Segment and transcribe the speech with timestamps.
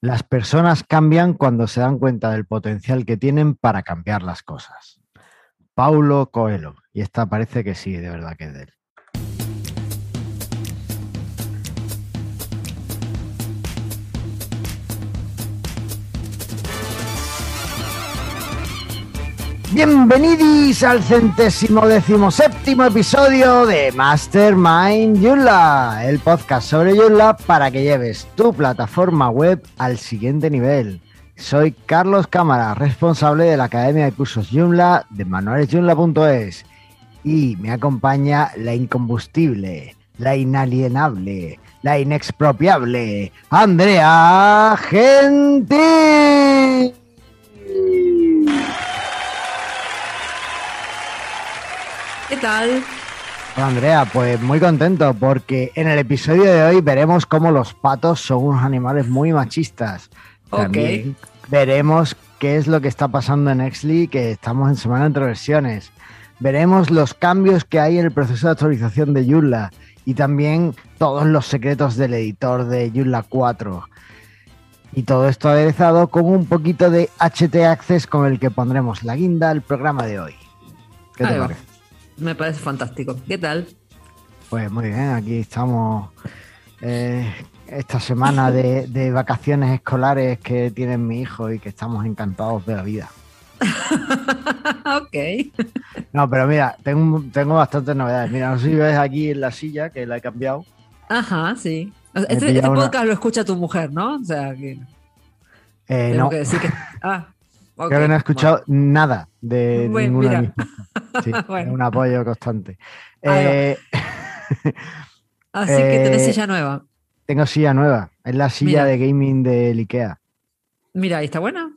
[0.00, 5.00] Las personas cambian cuando se dan cuenta del potencial que tienen para cambiar las cosas.
[5.74, 6.76] Paulo Coelho.
[6.92, 8.77] Y esta parece que sí, de verdad que es de él.
[19.72, 28.26] Bienvenidos al centésimo decimoséptimo episodio de Mastermind Joomla, el podcast sobre Joomla para que lleves
[28.34, 31.02] tu plataforma web al siguiente nivel.
[31.36, 36.64] Soy Carlos Cámara, responsable de la Academia de Cursos Joomla de manualesjoomla.es
[37.22, 45.78] y me acompaña la incombustible, la inalienable, la inexpropiable, Andrea Gentil.
[52.28, 52.82] ¿Qué tal?
[53.56, 58.20] Hola Andrea, pues muy contento porque en el episodio de hoy veremos cómo los patos
[58.20, 60.10] son unos animales muy machistas.
[60.50, 61.16] También
[61.48, 65.90] veremos qué es lo que está pasando en Exley, que estamos en semana entre versiones.
[66.38, 69.70] Veremos los cambios que hay en el proceso de actualización de Joomla
[70.04, 73.88] y también todos los secretos del editor de Joomla 4.
[74.92, 79.16] Y todo esto aderezado con un poquito de HT Access con el que pondremos la
[79.16, 80.34] guinda al programa de hoy.
[81.16, 81.67] ¿Qué te parece?
[82.18, 83.16] Me parece fantástico.
[83.26, 83.66] ¿Qué tal?
[84.50, 86.10] Pues muy bien, aquí estamos
[86.80, 87.32] eh,
[87.66, 92.82] esta semana de, vacaciones escolares que tiene mi hijo y que estamos encantados de la
[92.82, 93.08] vida.
[94.84, 95.16] ok.
[96.12, 98.30] No, pero mira, tengo, tengo bastantes novedades.
[98.30, 100.64] Mira, no sé si ves aquí en la silla que la he cambiado.
[101.08, 101.92] Ajá, sí.
[102.14, 104.16] Este, este podcast lo escucha tu mujer, ¿no?
[104.16, 104.78] O sea, que.
[105.88, 106.28] Eh, no.
[106.30, 106.72] que decir que.
[107.02, 107.28] Ah,
[107.86, 110.50] Creo que no he escuchado nada de ninguna de mis
[111.22, 111.30] sí,
[111.70, 112.76] Un apoyo constante.
[113.22, 113.76] Eh,
[115.52, 116.84] Así que tenés eh, silla nueva.
[117.24, 118.10] Tengo silla nueva.
[118.24, 120.20] Es la silla de gaming de IKEA.
[120.94, 121.72] Mira, ¿y está buena?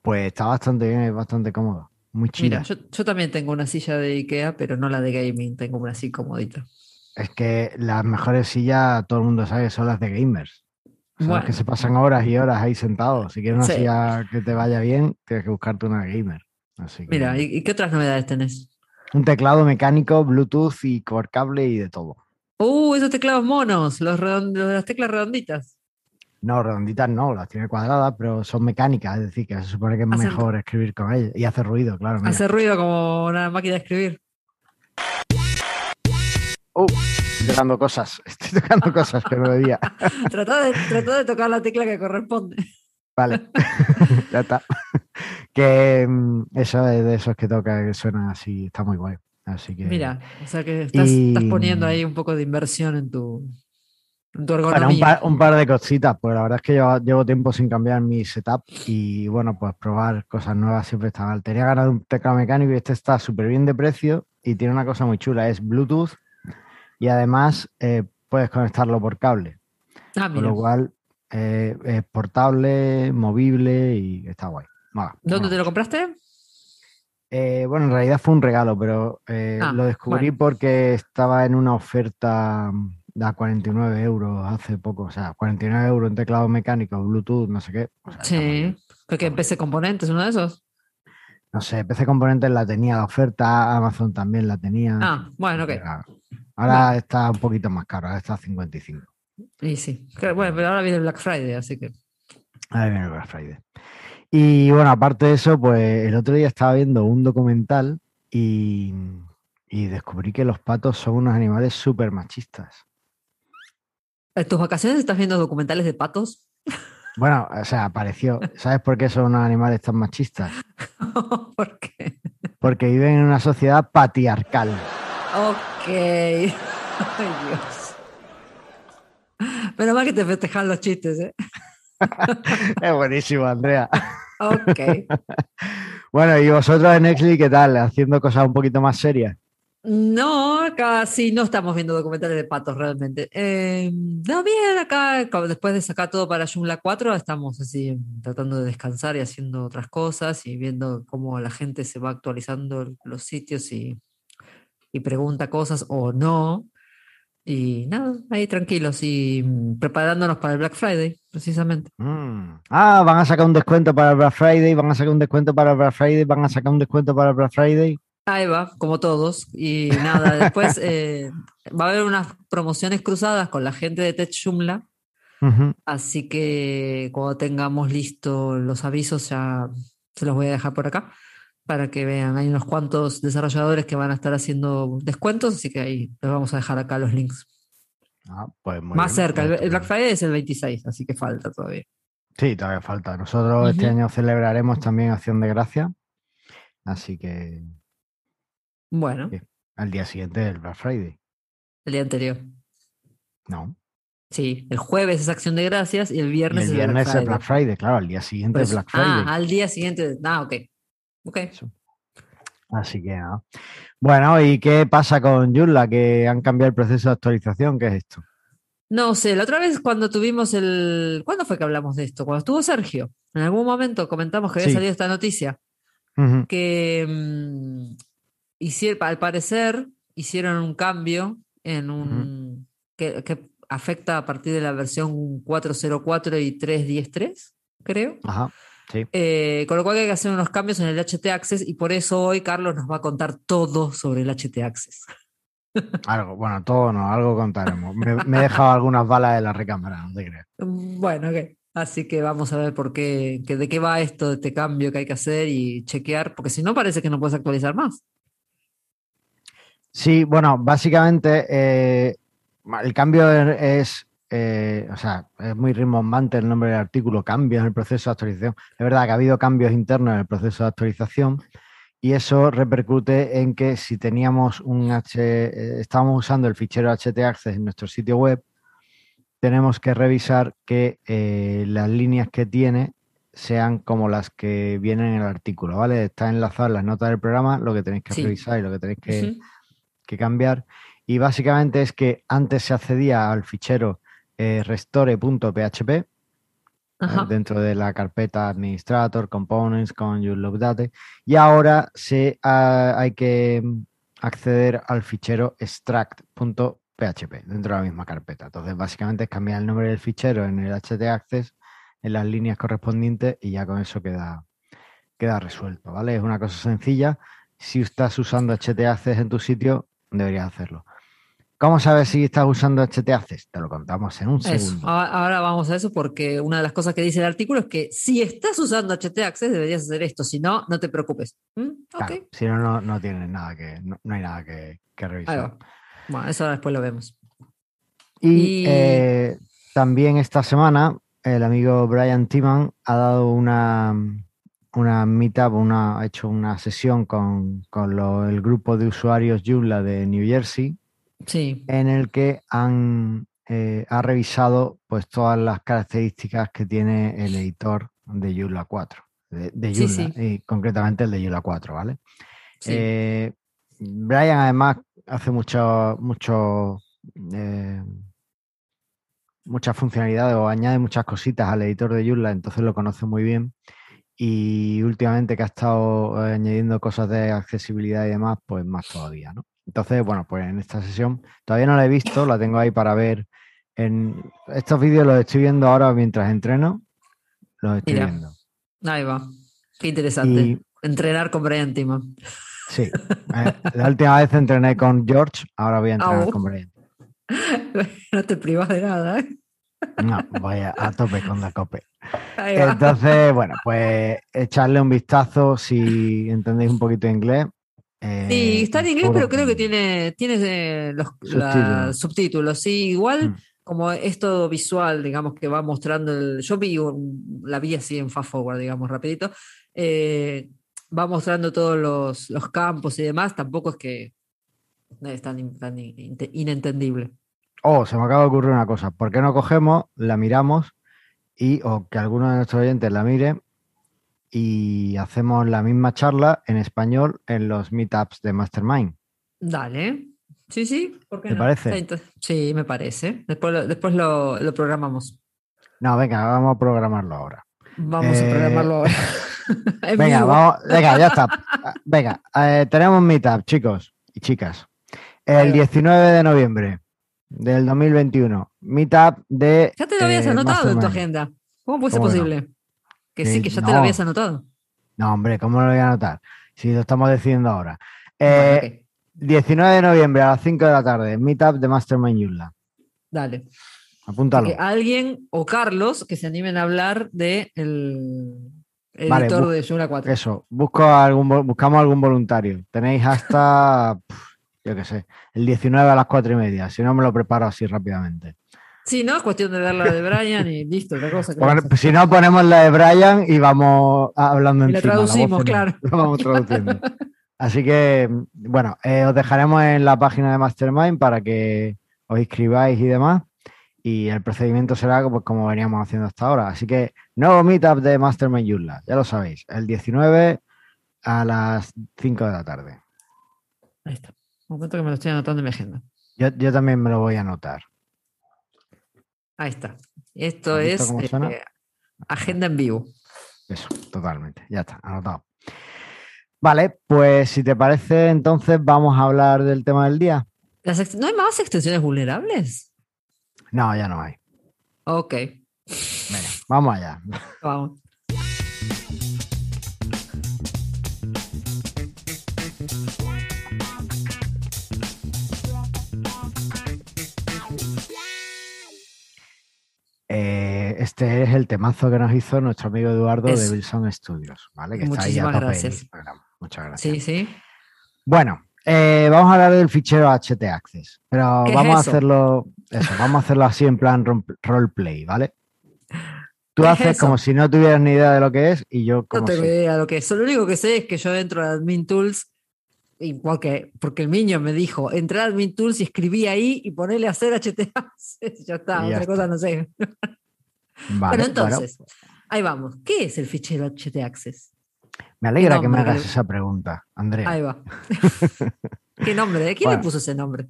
[0.00, 1.90] Pues está bastante bien, es bastante cómodo.
[2.12, 2.60] Muy chida.
[2.60, 5.78] Mira, yo, yo, también tengo una silla de IKEA, pero no la de gaming, tengo
[5.78, 6.66] una así comodita.
[7.14, 10.61] Es que las mejores sillas, todo el mundo sabe, son las de gamers
[11.46, 13.32] que se pasan horas y horas ahí sentados.
[13.32, 16.42] Si quieres una silla que te vaya bien, tienes que buscarte una gamer.
[17.08, 18.68] Mira, ¿y qué otras novedades tenés?
[19.14, 22.16] Un teclado mecánico, Bluetooth y por cable y de todo.
[22.58, 25.76] Uh, esos teclados monos, los, de las teclas redonditas.
[26.40, 30.02] No, redonditas no, las tiene cuadradas, pero son mecánicas, es decir, que se supone que
[30.02, 31.32] es mejor escribir con ellas.
[31.34, 32.20] Y hace ruido, claro.
[32.24, 34.20] Hace ruido como una máquina de escribir.
[36.74, 36.86] Uh
[37.46, 39.78] tocando cosas, estoy tocando cosas no debía.
[40.30, 42.56] Trata de, de tocar la tecla que corresponde.
[43.16, 43.50] Vale,
[44.32, 44.62] ya está.
[45.52, 49.16] Que mm, eso es de esos que toca, que suena así, está muy guay.
[49.44, 49.84] Así que...
[49.84, 51.08] Mira, o sea que estás,
[51.50, 53.50] poniendo ahí un poco de inversión en tu,
[54.34, 55.20] en tu ergonomía.
[55.22, 58.24] un, par, de cositas, pues la verdad es que llevo, llevo, tiempo sin cambiar mi
[58.24, 61.42] setup y bueno, pues probar cosas nuevas siempre está mal.
[61.42, 64.72] Tenía ganas de un teclado mecánico y este está súper bien de precio y tiene
[64.72, 66.12] una cosa muy chula, es Bluetooth
[67.02, 69.58] y además eh, puedes conectarlo por cable.
[70.14, 70.92] Ah, con lo cual
[71.32, 74.66] eh, es portable, movible y está guay.
[75.24, 76.16] ¿Dónde te lo compraste?
[77.28, 81.74] Eh, bueno, en realidad fue un regalo, pero ah, lo descubrí porque estaba en una
[81.74, 85.02] oferta a 49 euros hace poco.
[85.02, 87.88] O sea, 49 euros en teclado mecánico, Bluetooth, no sé qué.
[88.20, 88.76] sí,
[89.08, 90.64] porque PC Componentes, uno de esos.
[91.52, 95.00] No sé, PC Componentes la tenía la oferta, Amazon también la tenía.
[95.02, 95.72] Ah, bueno, ok.
[96.62, 99.04] Ahora está un poquito más caro, ahora está a 55.
[99.62, 101.92] Y sí, bueno, pero ahora viene el Black Friday, así que.
[102.70, 103.58] Ahora viene el Black Friday.
[104.30, 107.98] Y bueno, aparte de eso, pues el otro día estaba viendo un documental
[108.30, 108.94] y,
[109.70, 112.86] descubrí que los patos son unos animales súper machistas.
[114.36, 116.46] ¿En tus vacaciones estás viendo documentales de patos?
[117.18, 118.40] Bueno, o sea, apareció.
[118.56, 120.50] ¿Sabes por qué son unos animales tan machistas?
[121.54, 122.18] ¿Por qué?
[122.58, 124.70] Porque viven en una sociedad patriarcal.
[125.34, 125.88] Ok.
[125.88, 126.52] Ay,
[127.46, 127.94] Dios.
[129.76, 131.34] Pero más que te festejan los chistes, ¿eh?
[132.82, 133.88] es buenísimo, Andrea.
[134.38, 134.80] Ok.
[136.12, 137.76] bueno, ¿y vosotros en Exley qué tal?
[137.78, 139.36] ¿Haciendo cosas un poquito más serias?
[139.84, 143.28] No, acá sí no estamos viendo documentales de patos realmente.
[143.32, 148.66] Eh, no, bien, acá después de sacar todo para Joomla 4, estamos así tratando de
[148.66, 153.72] descansar y haciendo otras cosas y viendo cómo la gente se va actualizando los sitios
[153.72, 153.98] y
[154.92, 156.66] y pregunta cosas o no.
[157.44, 161.90] Y nada, ahí tranquilos y mm, preparándonos para el Black Friday, precisamente.
[161.98, 162.60] Mm.
[162.70, 165.54] Ah, van a sacar un descuento para el Black Friday, van a sacar un descuento
[165.54, 167.98] para el Black Friday, van a sacar un descuento para el Black Friday.
[168.26, 169.48] Ahí va, como todos.
[169.52, 171.32] Y nada, después eh,
[171.68, 174.86] va a haber unas promociones cruzadas con la gente de Tech Joomla
[175.84, 179.68] Así que cuando tengamos listos los avisos ya
[180.14, 181.12] se los voy a dejar por acá
[181.66, 182.36] para que vean.
[182.36, 186.52] Hay unos cuantos desarrolladores que van a estar haciendo descuentos, así que ahí les vamos
[186.54, 187.46] a dejar acá los links.
[188.28, 191.82] Ah, pues Más cerca, el, Black Friday es el 26, así que falta todavía.
[192.38, 193.16] Sí, todavía falta.
[193.16, 195.92] Nosotros este año celebraremos también Acción de Gracia,
[196.84, 197.64] así que...
[198.90, 199.30] Bueno.
[199.76, 201.18] Al día siguiente del Black Friday.
[201.84, 202.38] El día anterior.
[203.48, 203.74] No.
[204.30, 207.42] Sí, el jueves es Acción de Gracias y el viernes, el viernes es el Black
[207.42, 209.08] Friday, claro, al día siguiente es Black Friday.
[209.08, 210.16] Ah, al día siguiente.
[210.24, 210.54] Ah, ok.
[211.24, 211.38] Ok.
[212.70, 213.42] Así que nada.
[214.00, 215.88] Bueno, ¿y qué pasa con Joomla?
[215.88, 217.78] Que han cambiado el proceso de actualización.
[217.78, 218.22] ¿Qué es esto?
[218.88, 221.22] No sé, la otra vez cuando tuvimos el.
[221.24, 222.24] ¿Cuándo fue que hablamos de esto?
[222.24, 223.10] Cuando estuvo Sergio.
[223.34, 225.58] En algún momento comentamos que había salido esta noticia.
[226.46, 227.96] Que mm,
[228.58, 232.68] hicieron, al parecer hicieron un cambio en un.
[232.96, 237.52] que, que, afecta a partir de la versión 404 y 3.10.3,
[237.82, 238.18] creo.
[238.22, 238.52] Ajá.
[239.12, 241.92] Eh, con lo cual hay que hacer unos cambios en el HT Access y por
[241.92, 245.04] eso hoy Carlos nos va a contar todo sobre el HT Access.
[246.06, 247.94] Algo, bueno, todo no, algo contaremos.
[247.96, 250.46] Me, he dejado algunas balas de la recámara, no te creas.
[250.58, 251.56] Bueno, ok.
[251.74, 254.98] Así que vamos a ver por qué, de qué va esto, de este cambio que
[254.98, 258.02] hay que hacer y chequear, porque si no parece que no puedes actualizar más.
[259.90, 262.16] Sí, bueno, básicamente eh,
[262.82, 267.66] el cambio es eh, o sea, es muy rimbombante el nombre del artículo, cambios en
[267.66, 268.54] el proceso de actualización.
[268.70, 271.42] Es verdad que ha habido cambios internos en el proceso de actualización
[272.00, 277.56] y eso repercute en que si teníamos un H, eh, estábamos usando el fichero htaccess
[277.56, 278.42] en nuestro sitio web,
[279.38, 282.94] tenemos que revisar que eh, las líneas que tiene
[283.34, 286.04] sean como las que vienen en el artículo, ¿vale?
[286.04, 288.78] Está enlazado en las notas del programa, lo que tenéis que revisar y lo que
[288.78, 289.36] tenéis que,
[290.06, 290.64] que cambiar.
[291.04, 294.00] Y básicamente es que antes se accedía al fichero
[294.38, 296.06] eh, restore.php eh,
[297.28, 300.22] dentro de la carpeta administrator, components con
[300.58, 300.92] date
[301.24, 303.62] y ahora se, ah, hay que
[304.20, 308.46] acceder al fichero extract.php dentro de la misma carpeta.
[308.46, 311.54] Entonces, básicamente es cambiar el nombre del fichero en el htaccess
[312.02, 314.44] en las líneas correspondientes y ya con eso queda,
[315.18, 316.16] queda resuelto, ¿vale?
[316.16, 317.18] Es una cosa sencilla.
[317.58, 320.84] Si estás usando htaccess en tu sitio, deberías hacerlo.
[321.62, 323.04] ¿Cómo sabes si estás usando HT
[323.52, 324.88] Te lo contamos en un segundo.
[324.88, 327.88] Ahora vamos a eso porque una de las cosas que dice el artículo es que
[327.92, 331.36] si estás usando HT deberías hacer esto, si no, no te preocupes.
[331.54, 331.70] ¿Mm?
[332.32, 335.56] si no, no, tienes nada que, no, hay nada que, revisar.
[336.08, 337.16] Bueno, eso después lo vemos.
[338.20, 339.38] Y, eh,
[339.72, 343.94] también esta semana el amigo Brian Timan ha dado una,
[344.74, 350.26] una meetup, una, ha hecho una sesión con, el grupo de usuarios Joomla de New
[350.26, 350.76] Jersey
[351.32, 357.90] en el que han eh, ha revisado pues todas las características que tiene el editor
[358.04, 361.98] de Joomla 4, de, y concretamente el de Joomla 4, ¿vale?
[362.66, 363.32] Eh,
[363.78, 366.78] Brian además hace mucho, mucho
[367.32, 367.82] eh,
[369.44, 373.52] muchas funcionalidades o añade muchas cositas al editor de Joomla, entonces lo conoce muy bien.
[374.16, 379.44] Y últimamente que ha estado añadiendo cosas de accesibilidad y demás, pues más todavía, ¿no?
[379.66, 382.94] Entonces, bueno, pues en esta sesión todavía no la he visto, la tengo ahí para
[382.94, 383.26] ver.
[383.76, 386.82] En estos vídeos los estoy viendo ahora mientras entreno.
[387.60, 388.32] Los estoy viendo.
[388.84, 389.26] Ahí va.
[389.78, 390.60] Qué interesante.
[390.82, 392.16] Entrenar con Brian Timon.
[392.68, 392.82] Sí.
[392.82, 396.72] Eh, la última vez entrené con George, ahora voy a entrenar con Brian.
[398.12, 399.28] No te privas de nada, ¿eh?
[400.02, 401.82] No, voy a, tope con la cope.
[402.36, 407.46] Entonces, bueno, pues echarle un vistazo si entendéis un poquito de inglés
[408.02, 412.60] sí, eh, está en inglés, pero creo que tiene, tiene eh, los subtítulos.
[412.60, 413.36] Sí, igual mm.
[413.62, 416.40] como es todo visual, digamos, que va mostrando el.
[416.40, 416.78] Yo vi
[417.44, 419.30] la vi así en fast forward, digamos, rapidito.
[419.74, 420.50] Eh,
[420.96, 421.78] va mostrando todos
[422.28, 423.36] los, campos y demás.
[423.36, 424.12] Tampoco es que
[425.00, 425.38] es tan,
[426.32, 427.12] inentendible.
[427.62, 428.90] Oh, se me acaba de ocurrir una cosa.
[428.90, 430.72] ¿Por qué no cogemos, la miramos
[431.36, 433.41] y o que alguno de nuestros oyentes la mire
[434.34, 438.94] y hacemos la misma charla en español en los meetups de Mastermind.
[439.38, 440.08] Dale.
[440.48, 440.98] Sí, sí.
[441.08, 441.86] ¿Por qué ¿Te parece?
[442.18, 443.24] Sí, me parece.
[443.28, 445.20] Después, lo, después lo, programamos.
[445.80, 447.46] No, venga, vamos a programarlo ahora.
[447.76, 448.92] Vamos a programarlo ahora.
[449.98, 451.28] venga, vamos, venga, ya está.
[451.84, 454.66] Venga, eh, tenemos meetup, chicos y chicas.
[455.26, 456.80] El 19 de noviembre
[457.28, 458.50] del 2021.
[458.62, 459.74] Meetup de.
[459.76, 461.30] Ya te lo habías eh, anotado en tu agenda.
[461.64, 462.48] ¿Cómo puede ser posible?
[463.14, 464.44] Que sí, que ya te lo habías anotado.
[464.96, 466.20] No, hombre, ¿cómo lo voy a anotar?
[466.54, 467.78] Si lo estamos decidiendo ahora.
[468.18, 472.52] 19 eh, de noviembre a las 5 de la tarde, Meetup de Mastermind Yula.
[473.10, 473.44] Dale.
[474.06, 474.48] apúntalo.
[474.48, 478.52] Que alguien o Carlos que se animen a hablar de el
[478.94, 480.12] editor de Joomla 4.
[480.12, 482.62] Eso, busco algún, buscamos algún voluntario.
[482.70, 483.98] Tenéis hasta,
[484.64, 486.70] yo qué sé, el 19 a las 4 y media.
[486.70, 488.36] Si no, me lo preparo así rápidamente.
[488.84, 491.34] Sí, no, es cuestión de dar la de Brian y listo, otra cosa.
[491.76, 494.92] si no, ponemos la de Brian y vamos hablando y encima.
[494.92, 495.74] traducimos, claro.
[495.82, 496.80] vamos traduciendo.
[497.38, 502.78] Así que, bueno, eh, os dejaremos en la página de Mastermind para que os inscribáis
[502.78, 503.22] y demás.
[503.84, 506.48] Y el procedimiento será pues, como veníamos haciendo hasta ahora.
[506.48, 510.40] Así que, nuevo meetup de Mastermind Yula, ya lo sabéis, el 19
[511.02, 512.80] a las 5 de la tarde.
[513.84, 514.10] Ahí está.
[514.48, 515.82] Un momento que me lo estoy anotando en mi agenda.
[516.16, 517.62] Yo, yo también me lo voy a anotar.
[519.36, 519.76] Ahí está.
[520.14, 521.42] Esto es eh,
[522.08, 522.84] agenda en vivo.
[523.48, 524.46] Eso, totalmente.
[524.48, 525.24] Ya está, anotado.
[526.40, 530.26] Vale, pues si te parece, entonces vamos a hablar del tema del día.
[530.64, 532.72] ¿No hay más extensiones vulnerables?
[533.52, 534.14] No, ya no hay.
[534.84, 535.14] Ok.
[535.14, 537.00] Venga, vamos allá.
[537.42, 537.81] Vamos.
[550.82, 554.78] Este es el temazo que nos hizo nuestro amigo Eduardo de Wilson Studios, ¿vale?
[554.78, 555.86] Que está ahí a tope gracias.
[556.40, 556.94] Muchas gracias.
[556.94, 557.28] Sí, sí.
[558.04, 563.22] Bueno, eh, vamos a hablar del fichero HT Access, pero vamos a hacerlo, eso, vamos
[563.22, 564.04] a hacerlo así en plan
[564.42, 565.34] roleplay, ¿vale?
[566.54, 569.22] Tú haces como si no tuvieras ni idea de lo que es y yo como
[569.22, 570.10] No tengo idea de lo que es.
[570.10, 572.30] Lo único que sé es que yo entro a Admin Tools
[572.98, 576.70] igual que, porque el niño me dijo, entré a Admin Tools y escribí ahí y
[576.72, 578.44] ponerle a hacer HT Access.
[578.46, 579.68] ya está, otra cosa no sé.
[580.90, 581.78] Bueno, entonces,
[582.28, 582.76] ahí vamos.
[582.84, 584.52] ¿Qué es el fichero HT Access?
[585.20, 587.28] Me alegra que me hagas esa pregunta, Andrea.
[587.28, 587.62] Ahí va.
[588.96, 589.54] ¿Qué nombre?
[589.54, 590.48] ¿Quién le puso ese nombre?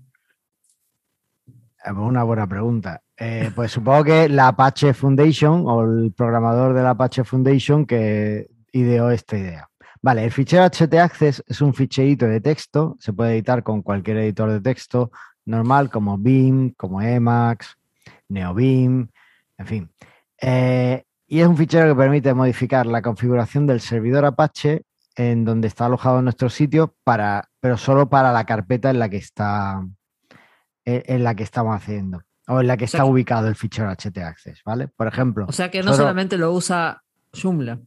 [1.85, 3.03] Eh, una buena pregunta.
[3.17, 8.49] Eh, pues supongo que la Apache Foundation o el programador de la Apache Foundation que
[8.73, 9.69] ideó esta idea.
[10.01, 14.17] Vale, el fichero HT Access es un ficherito de texto, se puede editar con cualquier
[14.17, 15.13] editor de texto
[15.45, 17.77] normal como Beam, como Emacs,
[18.29, 19.09] NeoBeam,
[19.59, 19.91] en fin.
[20.43, 24.83] Eh, y es un fichero que permite modificar la configuración del servidor Apache
[25.17, 29.19] en donde está alojado nuestro sitio, para, pero solo para la carpeta en la que
[29.19, 29.83] está
[30.85, 34.63] en la que estamos haciendo o en la que está ubicado el fichero HT Access,
[34.65, 34.89] ¿vale?
[34.89, 35.47] Por ejemplo.
[35.49, 37.81] O sea que no solamente lo usa Joomla.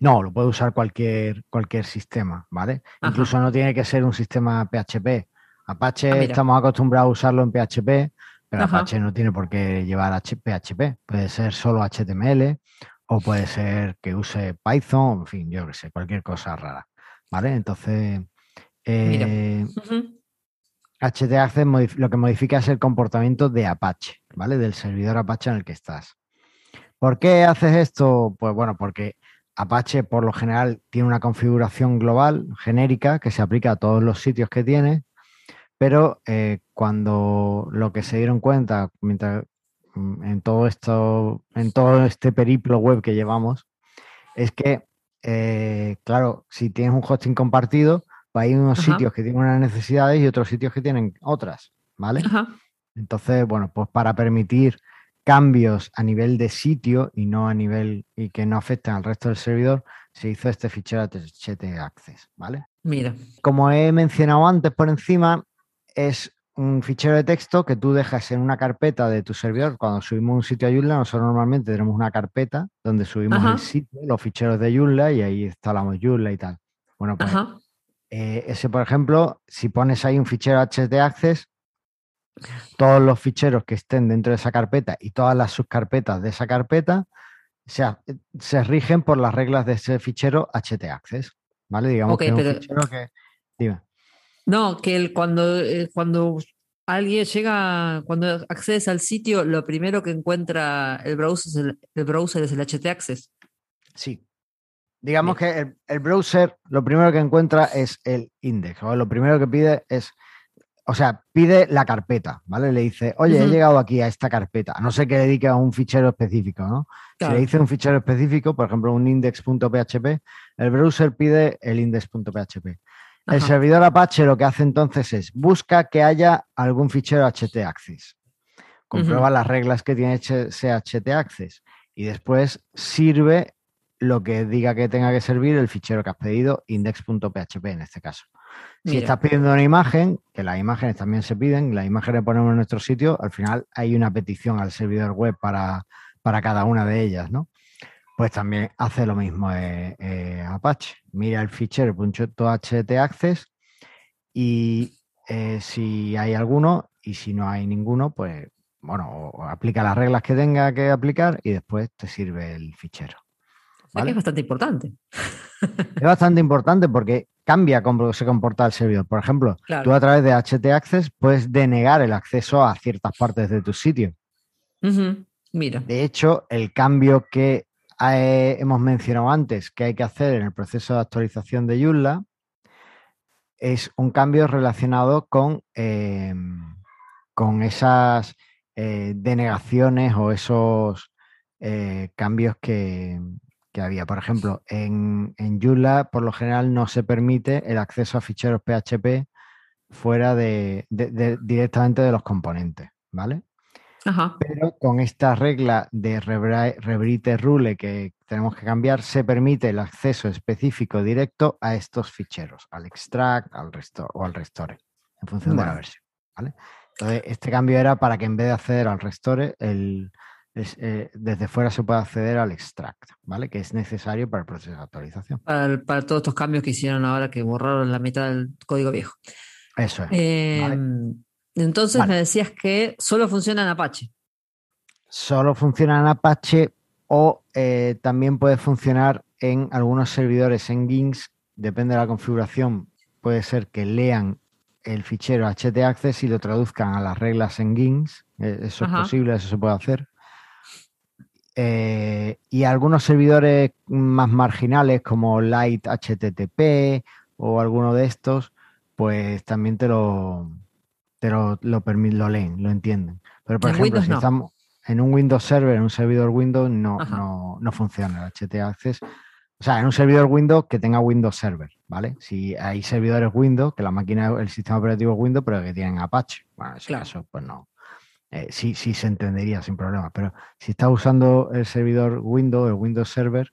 [0.00, 2.82] No, lo puede usar cualquier, cualquier sistema, ¿vale?
[3.02, 5.28] Incluso no tiene que ser un sistema PHP.
[5.66, 8.12] Apache ah, estamos acostumbrados a usarlo en PHP,
[8.54, 10.98] pero Apache no tiene por qué llevar PHP.
[11.04, 12.58] Puede ser solo HTML
[13.06, 16.86] o puede ser que use Python, en fin, yo qué sé, cualquier cosa rara,
[17.30, 17.54] ¿vale?
[17.54, 18.22] Entonces,
[18.84, 19.66] eh,
[21.00, 24.56] lo que modifica es el comportamiento de Apache, ¿vale?
[24.56, 26.16] Del servidor Apache en el que estás.
[26.98, 28.34] ¿Por qué haces esto?
[28.38, 29.16] Pues bueno, porque
[29.56, 34.20] Apache por lo general tiene una configuración global, genérica, que se aplica a todos los
[34.20, 35.04] sitios que tiene,
[35.78, 39.44] pero eh, cuando lo que se dieron cuenta mientras,
[39.94, 43.66] mm, en todo esto, en todo este periplo web que llevamos,
[44.34, 44.86] es que,
[45.22, 50.20] eh, claro, si tienes un hosting compartido, pues hay unos sitios que tienen unas necesidades
[50.20, 52.22] y otros sitios que tienen otras, ¿vale?
[52.96, 54.78] Entonces, bueno, pues para permitir
[55.24, 59.28] cambios a nivel de sitio y no a nivel y que no afecten al resto
[59.28, 62.66] del servidor, se hizo este fichero HT Access, ¿vale?
[62.82, 63.14] Mira.
[63.42, 65.44] Como he mencionado antes por encima,
[65.94, 69.76] es un fichero de texto que tú dejas en una carpeta de tu servidor.
[69.76, 74.00] Cuando subimos un sitio a Joomla, nosotros normalmente tenemos una carpeta donde subimos el sitio,
[74.04, 76.58] los ficheros de Joomla y ahí instalamos Joomla y tal.
[76.98, 77.32] Bueno, pues
[78.10, 81.48] eh, ese, por ejemplo, si pones ahí un fichero HT Access,
[82.76, 86.46] todos los ficheros que estén dentro de esa carpeta y todas las subcarpetas de esa
[86.46, 87.06] carpeta
[87.66, 87.84] se,
[88.38, 91.32] se rigen por las reglas de ese fichero HT-Access.
[91.68, 91.88] ¿Vale?
[91.88, 93.10] Digamos que es un fichero que.
[94.46, 96.38] No, que el, cuando, eh, cuando
[96.86, 102.04] alguien llega, cuando accedes al sitio, lo primero que encuentra el browser es el, el
[102.04, 103.30] browser es el HT-Access.
[103.94, 104.26] Sí.
[105.00, 109.38] Digamos que el, el, browser lo primero que encuentra es el index, o lo primero
[109.38, 110.10] que pide es
[110.86, 112.70] o sea, pide la carpeta, ¿vale?
[112.70, 115.72] Le dice, oye, he llegado aquí a esta carpeta, no sé que dedique a un
[115.72, 116.86] fichero específico, ¿no?
[117.18, 120.20] Si le dice un fichero específico, por ejemplo, un index.php,
[120.58, 122.78] el browser pide el index.php.
[123.26, 128.16] El servidor Apache lo que hace entonces es busca que haya algún fichero HT Access.
[128.86, 131.62] Comprueba las reglas que tiene ese HT Access
[131.94, 133.54] y después sirve
[133.98, 138.00] lo que diga que tenga que servir el fichero que has pedido, index.php en este
[138.00, 138.24] caso.
[138.84, 142.56] Si estás pidiendo una imagen, que las imágenes también se piden, las imágenes ponemos en
[142.56, 145.86] nuestro sitio, al final hay una petición al servidor web para,
[146.22, 147.48] para cada una de ellas, ¿no?
[148.16, 150.96] Pues también hace lo mismo eh, eh, Apache.
[151.12, 153.46] Mira el fichero .htaccess
[154.32, 158.48] y eh, si hay alguno y si no hay ninguno, pues
[158.80, 163.18] bueno, aplica las reglas que tenga que aplicar y después te sirve el fichero.
[163.94, 164.92] es bastante importante.
[165.96, 169.06] Es bastante importante porque cambia cómo se comporta el servidor.
[169.06, 173.62] Por ejemplo, tú a través de htaccess puedes denegar el acceso a ciertas partes de
[173.62, 174.12] tu sitio.
[175.52, 175.80] Mira.
[175.80, 177.64] De hecho, el cambio que
[178.00, 182.24] eh, hemos mencionado antes que hay que hacer en el proceso de actualización de Joomla
[183.58, 186.76] es un cambio relacionado con, em,
[187.34, 188.34] con esas
[188.76, 191.12] eh, denegaciones o esos
[191.60, 193.20] eh, cambios que,
[193.76, 194.06] había.
[194.06, 198.62] Por ejemplo, en, en Joomla por lo general no se permite el acceso a ficheros
[198.62, 199.26] PHP
[199.90, 203.42] fuera de directamente de los componentes, ¿vale?
[204.38, 210.28] Pero con esta regla de rebrite rule que tenemos que cambiar, se permite el acceso
[210.28, 214.78] específico directo a estos ficheros, al extract, al restore o al restore,
[215.22, 216.04] en función de la versión.
[216.36, 220.12] Entonces, este cambio era para que en vez de acceder al restore, el,
[220.54, 223.48] eh, desde fuera se pueda acceder al extract, ¿vale?
[223.48, 225.40] Que es necesario para el proceso de actualización.
[225.40, 229.14] Para, todos estos cambios que hicieron ahora que borraron la mitad del código viejo.
[229.76, 230.10] Eso es.
[230.12, 234.10] Em, entonces me decías que solo funciona en Apache.
[235.08, 236.74] Solo funciona en Apache
[237.06, 242.88] o eh, también puede funcionar en algunos servidores en GINX, depende de la configuración,
[243.20, 244.38] puede ser que lean
[244.82, 249.34] el fichero htaccess y lo traduzcan a las reglas en GINX, e, eso es posible,
[249.34, 250.08] eso se puede hacer.
[251.56, 257.04] Eh, y algunos servidores más marginales como Light HTTP
[257.36, 258.52] o alguno de estos,
[258.96, 260.50] pues también te lo,
[261.24, 263.18] pero lo, lo leen, lo entienden.
[263.46, 264.52] Pero, por ejemplo, si estamos
[264.86, 266.98] en un Windows Server, en un servidor Windows, no,
[267.62, 269.00] no, funciona el HT Access.
[269.02, 272.14] O sea, en un servidor Windows que tenga Windows Server, ¿vale?
[272.20, 275.98] Si hay servidores Windows, que la máquina, el sistema operativo es Windows, pero que tienen
[275.98, 276.44] Apache.
[276.56, 277.70] Bueno, en ese caso, pues no.
[278.30, 280.10] Eh, sí, sí se entendería sin problema.
[280.10, 283.50] Pero si estás usando el servidor Windows, el Windows Server,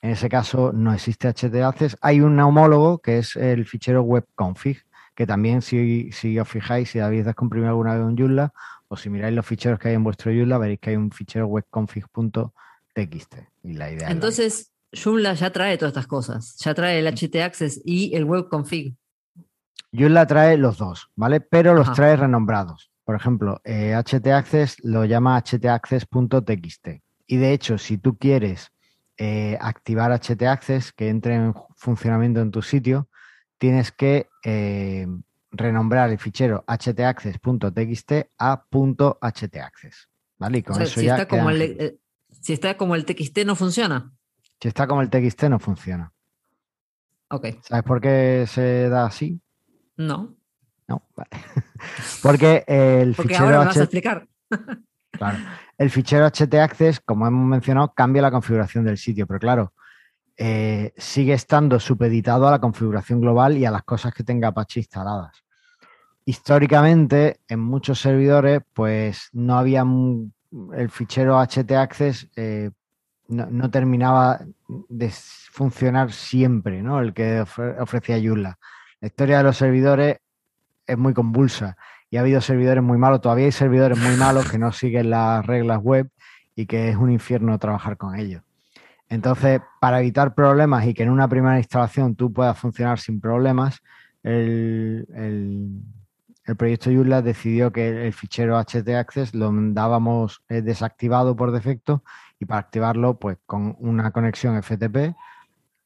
[0.00, 1.96] en ese caso no existe HT Access.
[2.02, 6.98] Hay un homólogo que es el fichero webconfig, que también si, si os fijáis, si
[6.98, 8.52] habéis descomprimido alguna vez un Joomla,
[8.88, 11.46] o si miráis los ficheros que hay en vuestro Joomla, veréis que hay un fichero
[11.46, 13.34] webconfig.txt.
[13.62, 16.56] Y la idea Entonces, Joomla ya trae todas estas cosas.
[16.58, 18.96] Ya trae el htaccess y el webconfig.
[19.92, 21.40] Joomla trae los dos, ¿vale?
[21.40, 22.90] Pero los trae renombrados.
[23.04, 26.88] Por ejemplo, eh, htaccess lo llama htaccess.txt.
[27.26, 28.72] Y de hecho, si tú quieres
[29.16, 33.08] eh, activar htaccess, que entre en funcionamiento en tu sitio,
[33.60, 35.06] tienes que eh,
[35.52, 40.08] renombrar el fichero htaccess.txt a .htaccess.
[40.38, 40.58] ¿Vale?
[40.58, 41.98] Y con eso si ya está como el, eh,
[42.40, 44.12] si está como el txt no funciona.
[44.58, 46.10] Si está como el txt no funciona.
[47.28, 47.48] Ok.
[47.62, 49.38] ¿Sabes por qué se da así?
[49.98, 50.34] No.
[50.88, 51.30] No, vale.
[52.22, 53.44] Porque el Porque fichero.
[53.44, 54.26] Ahora vas a explicar.
[55.10, 55.38] claro.
[55.76, 59.74] El fichero htaccess, como hemos mencionado, cambia la configuración del sitio, pero claro,
[60.42, 64.80] eh, sigue estando supeditado a la configuración global y a las cosas que tenga Apache
[64.80, 65.44] instaladas.
[66.24, 69.84] Históricamente, en muchos servidores, pues no había
[70.72, 72.70] el fichero htaccess eh,
[73.28, 74.40] no, terminaba
[74.88, 75.10] de
[75.52, 77.00] funcionar siempre, ¿no?
[77.00, 77.42] El que
[77.78, 78.58] ofrecía Joomla.
[79.02, 80.20] La historia de los servidores
[80.86, 81.76] es muy convulsa
[82.08, 83.20] y ha habido servidores muy malos.
[83.20, 86.08] Todavía hay servidores muy malos que no siguen las reglas web
[86.56, 88.42] y que es un infierno trabajar con ellos.
[89.10, 93.82] Entonces, para evitar problemas y que en una primera instalación tú puedas funcionar sin problemas,
[94.22, 95.04] el,
[96.56, 102.02] proyecto Joomla decidió que el fichero htaccess lo dábamos desactivado por defecto
[102.38, 105.16] y para activarlo, pues con una conexión FTP,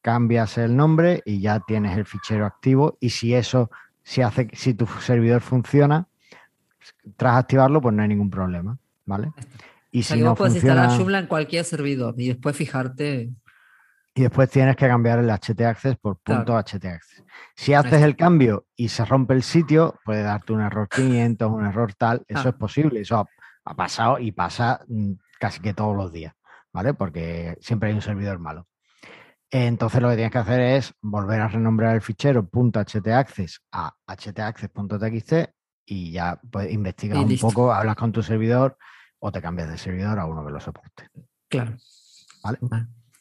[0.02, 2.98] cambias el nombre y ya tienes el fichero activo.
[3.00, 3.70] Y si eso,
[4.02, 6.06] si hace, si tu servidor funciona,
[7.16, 9.32] tras activarlo, pues no hay ningún problema, ¿vale?
[9.94, 13.30] Y si no puedes instalar Joomla en cualquier servidor y después fijarte.
[14.12, 17.22] Y después tienes que cambiar el htaccess por punto htaccess.
[17.54, 21.64] Si haces el cambio y se rompe el sitio, puede darte un error 500, un
[21.64, 22.24] error tal.
[22.26, 22.48] Eso ah.
[22.48, 23.02] es posible.
[23.02, 23.24] Eso
[23.64, 26.34] ha, pasado y pasa mm, casi que todos los días,
[26.72, 26.94] ¿vale?
[26.94, 28.66] Porque siempre hay un servidor malo.
[29.48, 35.54] Entonces lo que tienes que hacer es volver a renombrar el fichero .htaccess a htaccess.txt
[35.86, 38.76] y ya pues, investigar un poco, hablas con tu servidor
[39.26, 41.08] o te cambias de servidor a uno que lo soporte.
[41.48, 41.74] Claro.
[42.42, 42.58] ¿Vale?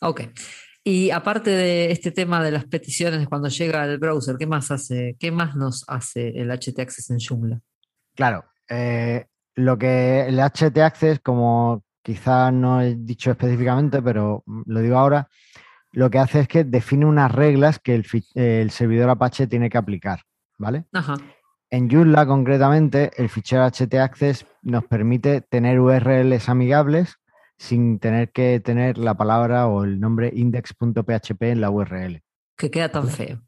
[0.02, 0.22] Ok.
[0.84, 5.16] Y aparte de este tema de las peticiones cuando llega al browser, ¿qué más hace?
[5.18, 7.62] ¿Qué más nos hace el HT Access en Joomla?
[8.16, 14.82] Claro, eh, lo que el HT Access, como quizás no he dicho específicamente, pero lo
[14.82, 15.30] digo ahora,
[15.94, 20.20] lo que hace es que define unas reglas que el, servidor Apache tiene que aplicar,
[20.58, 20.84] ¿vale?
[21.74, 27.16] En Joomla, concretamente, el fichero htaccess nos permite tener URLs amigables
[27.58, 32.22] sin tener que tener la palabra o el nombre index.php en la URL.
[32.56, 33.42] Que queda tan feo.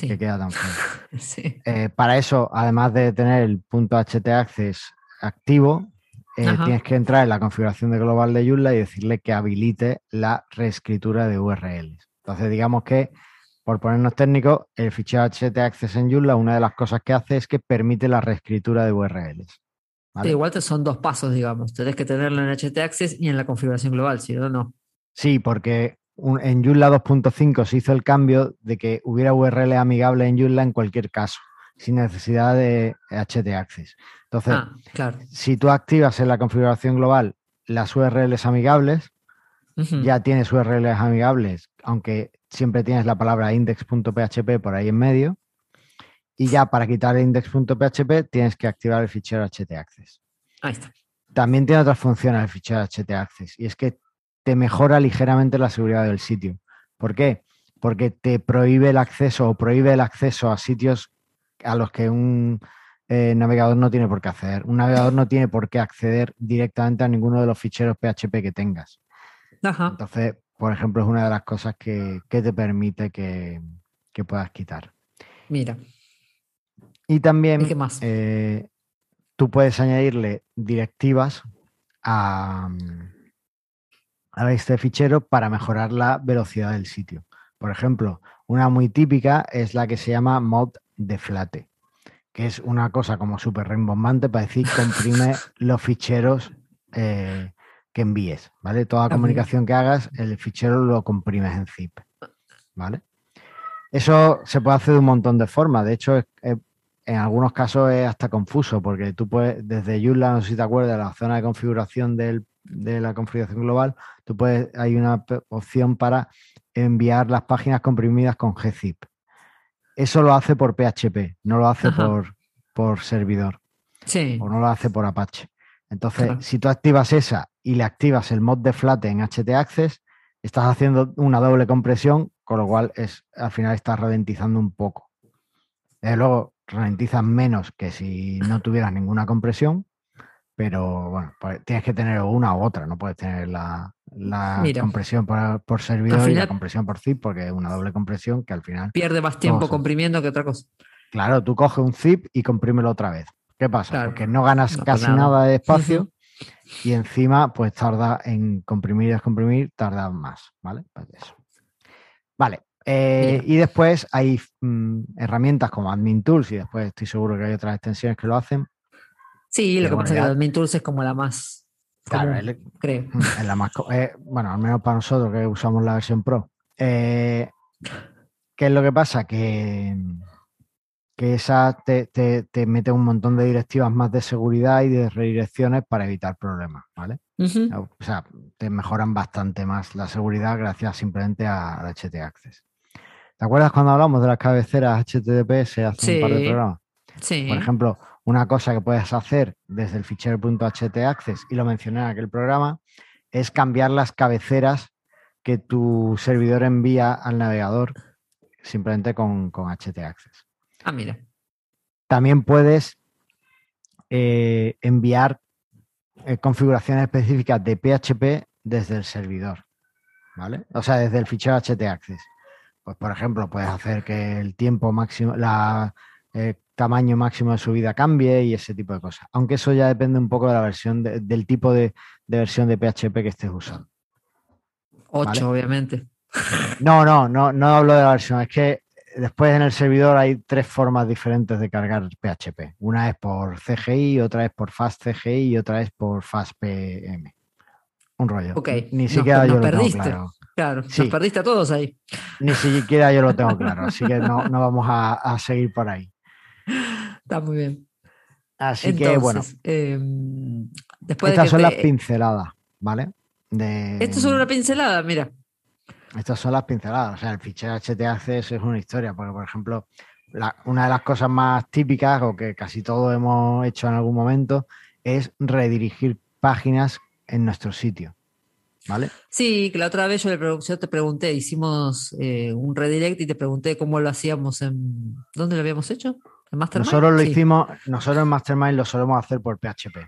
[0.00, 1.52] Que queda tan feo.
[1.64, 5.88] Eh, para eso, además de tener el .htaccess activo,
[6.36, 9.98] eh, tienes que entrar en la configuración de global de Joomla y decirle que habilite
[10.12, 12.08] la reescritura de URLs.
[12.22, 13.10] Entonces, digamos que,
[13.64, 17.46] por ponernos técnicos, el fichero htaccess en Joomla, una de las cosas que hace es
[17.46, 19.60] que permite la reescritura de URLs.
[20.24, 21.72] igual te son dos pasos, digamos.
[21.72, 24.74] Tenés que tenerlo en htaccess y en la configuración global, si no, no.
[25.14, 30.38] Sí, porque en Joomla 2.5 se hizo el cambio de que hubiera URL amigable en
[30.38, 31.40] Joomla en cualquier caso
[31.76, 33.96] sin necesidad de htaccess.
[34.24, 37.34] Entonces, ah, si tú activas en la configuración global
[37.66, 39.10] las URLs amigables,
[39.76, 45.36] ya tienes URLs amigables, aunque siempre tienes la palabra index.php por ahí en medio.
[46.36, 50.20] Y ya para quitar index.php tienes que activar el fichero htaccess.
[50.62, 50.92] Ahí está.
[51.32, 53.98] También tiene otras funciones el fichero htaccess y es que
[54.42, 56.58] te mejora ligeramente la seguridad del sitio.
[56.98, 57.44] ¿Por qué?
[57.80, 61.10] Porque te prohíbe el acceso o prohíbe el acceso a sitios
[61.62, 62.60] a los que un
[63.08, 64.64] eh, navegador no tiene por qué acceder.
[64.66, 68.52] Un navegador no tiene por qué acceder directamente a ninguno de los ficheros PHP que
[68.52, 69.00] tengas.
[69.62, 73.60] Entonces, por ejemplo, es una de las cosas que, te permite que,
[74.26, 74.94] puedas quitar.
[75.50, 75.76] Mira.
[77.06, 77.68] Y también
[78.00, 78.70] eh,
[79.36, 81.42] tú puedes añadirle directivas
[82.02, 82.70] a,
[84.32, 87.26] a este fichero para mejorar la velocidad del sitio.
[87.58, 91.68] Por ejemplo, una muy típica es la que se llama mod deflate,
[92.32, 96.52] que es una cosa como súper rimbombante para decir comprime los ficheros
[96.94, 97.52] eh,
[97.94, 98.84] que envíes, ¿vale?
[98.84, 101.98] Toda comunicación que hagas, el fichero lo comprimes en zip,
[102.74, 103.00] ¿vale?
[103.90, 105.86] Eso se puede hacer de un montón de formas.
[105.86, 110.50] De hecho, en algunos casos es hasta confuso, porque tú puedes, desde Joomla, no sé
[110.50, 112.42] si te acuerdas, la zona de configuración de
[113.00, 116.28] la configuración global, tú puedes, hay una opción para
[116.74, 119.04] enviar las páginas comprimidas con gzip
[119.96, 122.34] eso lo hace por PHP, no lo hace por,
[122.72, 123.60] por servidor.
[124.04, 124.38] Sí.
[124.40, 125.48] O no lo hace por Apache.
[125.90, 130.02] Entonces, si tú activas esa y le activas el mod de flat en htaccess,
[130.42, 135.10] estás haciendo una doble compresión, con lo cual es, al final estás ralentizando un poco.
[136.02, 139.86] Desde luego, ralentizas menos que si no tuvieras ninguna compresión,
[140.56, 143.92] pero bueno, pues tienes que tener una u otra, no puedes tener la,
[144.80, 148.62] compresión por, servidor y la compresión por zip, porque es una doble compresión que al
[148.62, 148.92] final...
[148.92, 150.66] Pierde más tiempo comprimiendo que otra cosa.
[151.10, 153.26] Claro, tú coges un zip y comprímelo otra vez.
[153.58, 154.06] ¿Qué pasa?
[154.06, 155.44] Porque no ganas casi nada.
[155.44, 156.10] de espacio
[156.82, 160.84] y encima pues tarda en comprimir y descomprimir, tarda más, ¿vale?
[160.92, 161.36] Pues eso.
[162.36, 162.62] Vale.
[162.86, 167.52] Eh, y después hay mm, herramientas como Admin Tools y después estoy seguro que hay
[167.54, 168.66] otras extensiones que lo hacen
[169.54, 171.64] Sí, lo que pasa es que Admin Tools es como la más.
[172.04, 172.32] Claro,
[172.80, 173.04] creo.
[173.38, 173.70] Es la más.
[173.92, 176.50] Eh, bueno, al menos para nosotros que usamos la versión Pro.
[176.76, 177.48] Eh,
[178.56, 179.22] ¿Qué es lo que pasa?
[179.22, 179.96] Que,
[181.16, 186.06] que esa te, mete un montón de directivas más de seguridad y de redirecciones para
[186.06, 187.18] evitar problemas, ¿vale?
[187.38, 188.24] O sea,
[188.56, 192.64] te mejoran bastante más la seguridad gracias simplemente a, HT Access.
[193.36, 196.78] ¿Te acuerdas cuando hablamos de las cabeceras HTTPS hace un par de programas?
[197.20, 197.46] Sí.
[197.48, 202.06] Por ejemplo, una cosa que puedes hacer desde el fichero .htaccess, y lo mencioné en
[202.06, 202.78] aquel programa,
[203.30, 204.88] es cambiar las cabeceras
[205.42, 207.92] que tu servidor envía al navegador
[208.62, 210.46] simplemente con, con htaccess.
[210.84, 211.18] Ah, mira.
[212.06, 212.98] También puedes
[214.10, 215.40] eh, enviar
[216.26, 219.64] eh, configuraciones específicas de PHP desde el servidor,
[220.36, 220.66] ¿vale?
[220.72, 222.22] O sea, desde el fichero htaccess.
[222.84, 225.94] Pues, por ejemplo, puedes hacer que el tiempo máximo, la
[226.34, 229.26] eh, tamaño máximo de subida cambie y ese tipo de cosas.
[229.32, 231.94] Aunque eso ya depende un poco de la versión, del tipo de,
[232.26, 233.88] versión de PHP que estés usando.
[235.08, 236.06] 8, obviamente.
[236.80, 238.40] No, no, no, no hablo de la versión.
[238.40, 238.83] Es que
[239.16, 242.74] después en el servidor hay tres formas diferentes de cargar PHP.
[242.78, 247.32] Una es por CGI, otra es por FastCGI y otra es por FastPM.
[248.16, 248.54] Un rollo.
[248.92, 250.32] Ni siquiera yo lo tengo claro.
[250.54, 251.96] Claro, nos perdiste a todos ahí.
[252.40, 256.10] Ni siquiera yo lo tengo claro, así que no, vamos a seguir por ahí.
[257.24, 257.88] Está muy bien.
[258.58, 259.42] Así que bueno.
[259.62, 260.68] Em,
[261.08, 262.48] estas son las pinceladas,
[262.80, 263.10] ¿vale?
[263.50, 263.96] De...
[264.00, 265.30] Esto es solo una pincelada, mira.
[266.16, 267.14] Estas son las pinceladas.
[267.14, 269.88] O sea, el fichero htaccess es una historia, porque, por ejemplo,
[270.64, 274.66] una de las cosas más típicas o que casi todos hemos hecho en algún momento
[275.02, 278.16] es redirigir páginas en nuestro sitio.
[278.86, 279.10] ¿Vale?
[279.30, 283.78] Sí, que la otra vez yo, te pregunté, hicimos eh, un redirect y te pregunté
[283.78, 285.16] cómo lo hacíamos en.
[285.34, 286.18] ¿Dónde lo habíamos hecho?
[286.52, 286.86] ¿En Mastermind?
[286.86, 289.98] Nosotros lo hicimos, nosotros en Mastermind lo solemos hacer por PHP.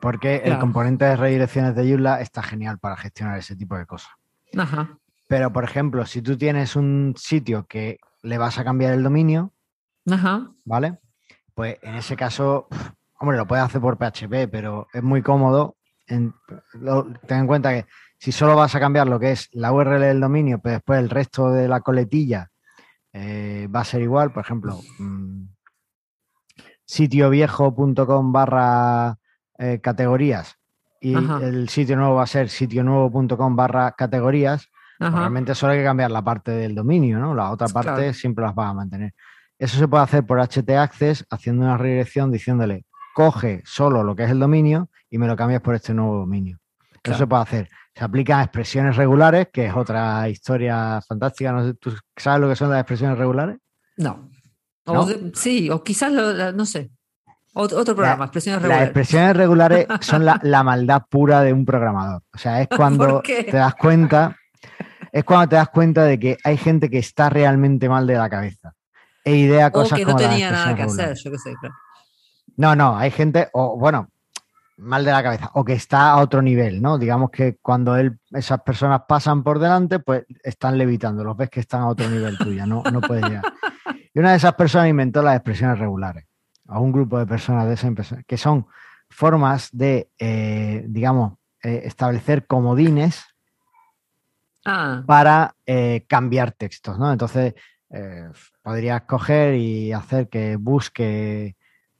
[0.00, 4.10] Porque el componente de redirecciones de Joomla está genial para gestionar ese tipo de cosas.
[4.56, 4.98] Ajá.
[5.30, 9.52] Pero, por ejemplo, si tú tienes un sitio que le vas a cambiar el dominio,
[10.64, 10.98] ¿vale?
[11.54, 12.66] Pues en ese caso,
[13.20, 15.76] hombre, lo puedes hacer por PHP, pero es muy cómodo.
[16.08, 16.34] ten
[17.28, 17.86] en cuenta que
[18.18, 21.08] si solo vas a cambiar lo que es la URL del dominio, pero después el
[21.08, 22.50] resto de la coletilla
[23.12, 24.32] eh, va a ser igual.
[24.32, 25.44] Por ejemplo, mmm,
[26.84, 29.16] sitioviejo.com barra
[29.58, 30.56] eh, categorías
[31.00, 34.68] y el sitio nuevo va a ser sitionuevo.com barra categorías,
[35.00, 37.34] realmente solo hay que cambiar la parte del dominio, ¿no?
[37.34, 39.14] La otra parte siempre las va a mantener.
[39.58, 42.84] Eso se puede hacer por htaccess haciendo una redirección diciéndole
[43.14, 46.58] coge solo lo que es el dominio y me lo cambias por este nuevo dominio.
[47.02, 47.68] Eso se puede hacer.
[47.94, 51.52] Se aplica a expresiones regulares, que es otra historia fantástica.
[51.52, 53.58] No sé, ¿Tú sabes lo que son las expresiones regulares?
[53.96, 54.30] No.
[55.34, 56.12] sí, o quizás,
[56.54, 56.90] no sé.
[57.52, 58.80] Otro, programa, expresiones regulares.
[58.80, 62.22] Las expresiones regulares son la, maldad pura de un programador.
[62.32, 64.36] O sea, es cuando te das cuenta,
[65.12, 68.28] es cuando te das cuenta de que hay gente que está realmente mal de la
[68.28, 68.74] cabeza.
[69.24, 71.54] E idea cosas o que no tenía nada que hacer, yo qué sé,
[72.56, 74.08] No, no, hay gente, o bueno,
[74.78, 76.98] mal de la cabeza, o que está a otro nivel, ¿no?
[76.98, 81.60] Digamos que cuando él, esas personas pasan por delante, pues están levitando, los ves que
[81.60, 83.44] están a otro nivel tuya, no, no puedes llegar.
[84.12, 86.24] Y una de esas personas inventó las expresiones regulares
[86.66, 88.66] a un grupo de personas de esa empresa, que son
[89.08, 93.24] formas de, eh, digamos, eh, establecer comodines
[94.64, 95.02] ah.
[95.06, 97.12] para eh, cambiar textos, ¿no?
[97.12, 97.54] Entonces,
[98.62, 101.56] podrías coger y hacer que busque,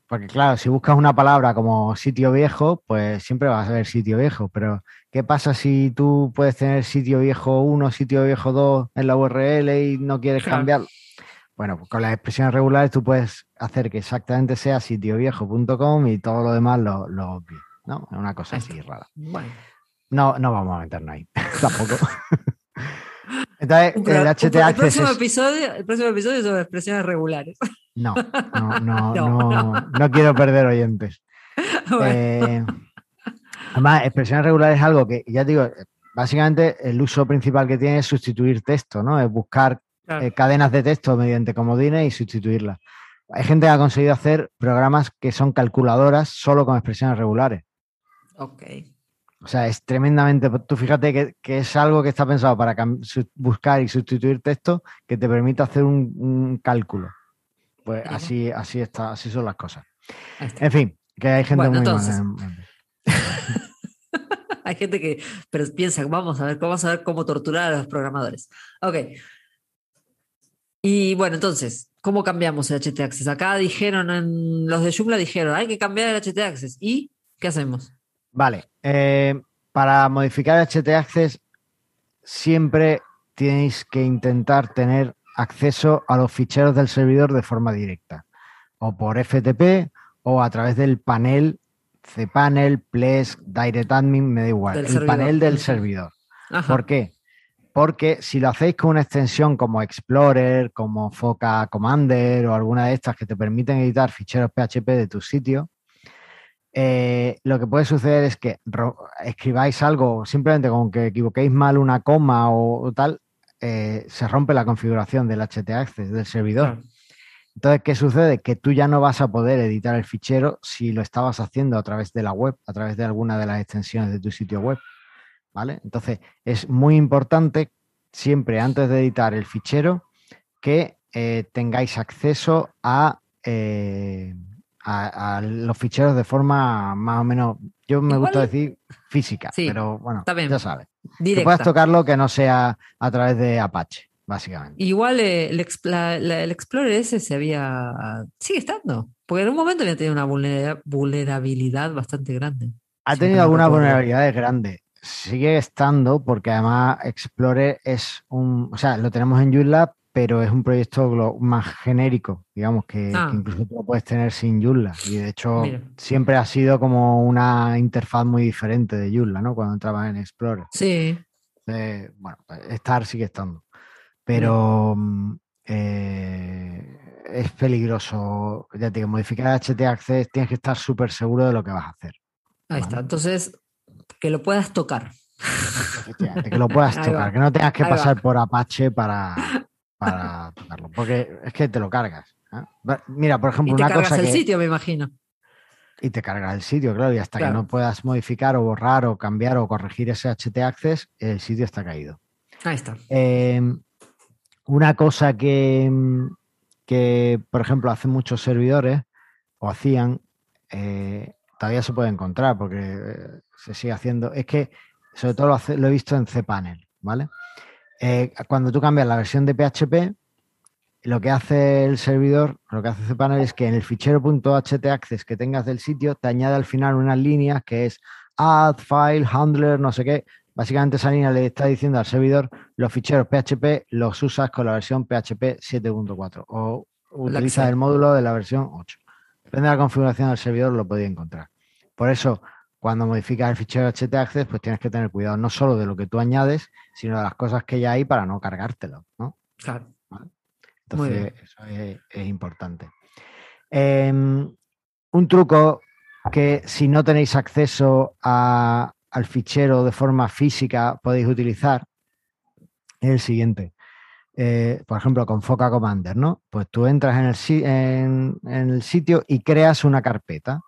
[0.07, 4.19] porque claro, si buscas una palabra como sitio viejo, pues siempre vas a ver sitio
[4.19, 9.07] viejo, pero ¿qué pasa si tú puedes tener sitio viejo 1, sitio viejo 2 en
[9.07, 10.87] la URL y no quieres cambiarlo?
[11.57, 16.43] Bueno, pues con las expresiones regulares tú puedes hacer que exactamente sea sitioviejo.com y todo
[16.43, 17.45] lo demás lo, lo
[17.85, 18.09] ¿no?
[18.11, 19.07] Es una cosa así rara.
[20.11, 21.29] No, no vamos a meternos ahí,
[21.61, 21.97] tampoco.
[23.61, 27.59] Entonces, el próximo, episodio, el próximo episodio es sobre expresiones regulares.
[27.95, 31.23] No, no, no, no, no, quiero perder oyentes.
[32.03, 32.65] Eh,
[33.73, 35.71] además, expresiones regulares es algo que, ya digo,
[36.15, 39.21] básicamente el uso principal que tiene es sustituir texto, ¿no?
[39.21, 42.79] Es buscar eh, cadenas de texto mediante comodines y sustituirlas.
[43.29, 47.63] Hay gente que ha conseguido hacer programas que son calculadoras solo con expresiones regulares.
[48.37, 48.63] Ok.
[49.43, 50.51] O sea, es tremendamente.
[50.69, 52.77] Tú fíjate que, es algo que está pensado para
[53.35, 57.09] buscar y sustituir texto que te permite hacer un, cálculo.
[57.85, 59.85] Pues así, así está, así son las cosas.
[60.39, 62.21] En fin, que hay gente muy entonces...
[64.65, 67.87] hay gente que pero piensa, vamos a ver, vamos a ver cómo torturar a los
[67.87, 68.51] programadores.
[68.83, 68.97] Ok.
[70.83, 73.29] Y bueno, entonces, ¿cómo cambiamos el HT Access?
[73.29, 76.77] Acá dijeron, en, los de Joomla dijeron, hay que cambiar el HT Access.
[76.79, 77.93] ¿Y qué hacemos?
[78.33, 79.41] Vale, eh,
[79.73, 81.41] para modificar HT Access
[82.23, 83.03] siempre
[83.35, 88.27] tenéis que intentar tener acceso a los ficheros del servidor de forma directa,
[88.79, 89.91] o por FTP
[90.23, 91.59] o a través del panel
[92.03, 96.13] cpanel, Ples, DirectAdmin, me da igual, el panel del servidor.
[96.67, 97.13] ¿Por qué?
[97.73, 102.95] Porque si lo hacéis con una extensión como Explorer, como Foca Commander o alguna de
[102.95, 105.69] estas que te permiten editar ficheros PHP de tu sitio,
[106.73, 108.59] eh, lo que puede suceder es que
[109.25, 113.21] escribáis algo simplemente con que equivoquéis mal una coma o, tal,
[113.61, 116.79] eh, se rompe la configuración del HT Access del servidor.
[117.55, 118.41] Entonces, ¿qué sucede?
[118.41, 121.83] Que tú ya no vas a poder editar el fichero si lo estabas haciendo a
[121.83, 124.79] través de la web, a través de alguna de las extensiones de tu sitio web.
[125.53, 125.81] ¿vale?
[125.85, 127.71] Entonces, es muy importante
[128.13, 130.05] siempre antes de editar el fichero
[130.61, 132.71] que eh, tengáis acceso
[133.45, 134.35] eh,
[134.85, 140.25] a, los ficheros de forma más o menos, yo me gusta decir física, pero bueno,
[140.27, 140.87] ya sabes.
[141.19, 144.83] Que puedas tocarlo que no sea a través de Apache, básicamente.
[144.83, 149.97] Igual eh, el, el, Explorer ese se había, sigue estando, porque en un momento había
[149.97, 152.73] tenido una vulnerabilidad bastante grande.
[153.05, 159.11] Ha tenido algunas vulnerabilidades grandes sigue estando porque además Explore es un, o sea, lo
[159.11, 163.31] tenemos en Joomla, pero es un proyecto más genérico, digamos, que, ah.
[163.33, 164.93] incluso tú lo puedes tener sin Joomla.
[165.07, 165.63] Y de hecho,
[165.97, 169.55] siempre ha sido como una interfaz muy diferente de Joomla, ¿no?
[169.55, 170.65] Cuando entrabas en Explorer.
[170.73, 171.17] Sí.
[171.67, 173.65] bueno, estar sigue estando.
[174.25, 178.69] Pero mm, eh, es peligroso.
[178.75, 181.85] Ya te digo, modificar HT Access tienes que estar súper seguro de lo que vas
[181.85, 182.15] a hacer.
[182.69, 182.99] Ahí está.
[182.99, 183.57] Entonces,
[184.21, 185.13] que lo puedas tocar.
[186.51, 189.37] que lo puedas tocar, que no tengas que pasar por Apache para,
[190.01, 190.89] para tocarlo.
[190.89, 192.35] Porque es que te lo cargas.
[192.53, 192.97] ¿eh?
[193.09, 194.21] Mira, por ejemplo, y te una cargas cosa.
[194.23, 195.11] el sitio, me imagino.
[196.01, 199.19] Y te cargas el sitio, claro, y hasta que no puedas modificar o borrar o
[199.19, 202.19] cambiar o corregir ese HT Access, el sitio está caído.
[202.65, 202.97] Ahí está.
[203.11, 203.83] Em,
[204.65, 205.93] una cosa que,
[206.87, 209.03] que, por ejemplo, hacen muchos servidores
[209.59, 210.23] o hacían,
[210.71, 214.71] eh, todavía se puede encontrar porque eh, se sigue haciendo, es que
[215.15, 217.29] sobre todo lo, lo he visto en cPanel, ¿vale?
[218.01, 220.15] Eh, cuando tú cambias la versión de PHP,
[221.03, 225.25] lo que hace el servidor, lo que hace cPanel es que en el fichero .htaccess
[225.25, 228.01] que tengas del sitio te añade al final unas líneas que es
[228.37, 230.25] add, file, handler, no sé qué.
[230.55, 234.73] Básicamente esa línea le está diciendo al servidor los ficheros PHP los usas con la
[234.73, 238.99] versión PHP 7.4 o utilizas el módulo de la versión 8.
[239.45, 241.49] Depende de la configuración del servidor, lo podéis encontrar.
[241.95, 242.43] Por eso,
[242.81, 246.07] cuando modificas el fichero htaccess, pues tienes que tener cuidado no solo de lo que
[246.07, 249.39] tú añades, sino de las cosas que ya hay para no cargártelo, ¿no?
[249.57, 249.87] Claro.
[250.89, 252.91] Entonces, eso es, importante.
[253.71, 254.51] Em,
[255.13, 255.83] un truco
[256.33, 261.85] que si no tenéis acceso al fichero de forma física podéis utilizar
[263.01, 263.75] es el siguiente.
[264.35, 266.43] Eh, por ejemplo, con Foca Commander, ¿no?
[266.51, 270.61] Pues tú entras en el, en, el sitio y creas una carpeta,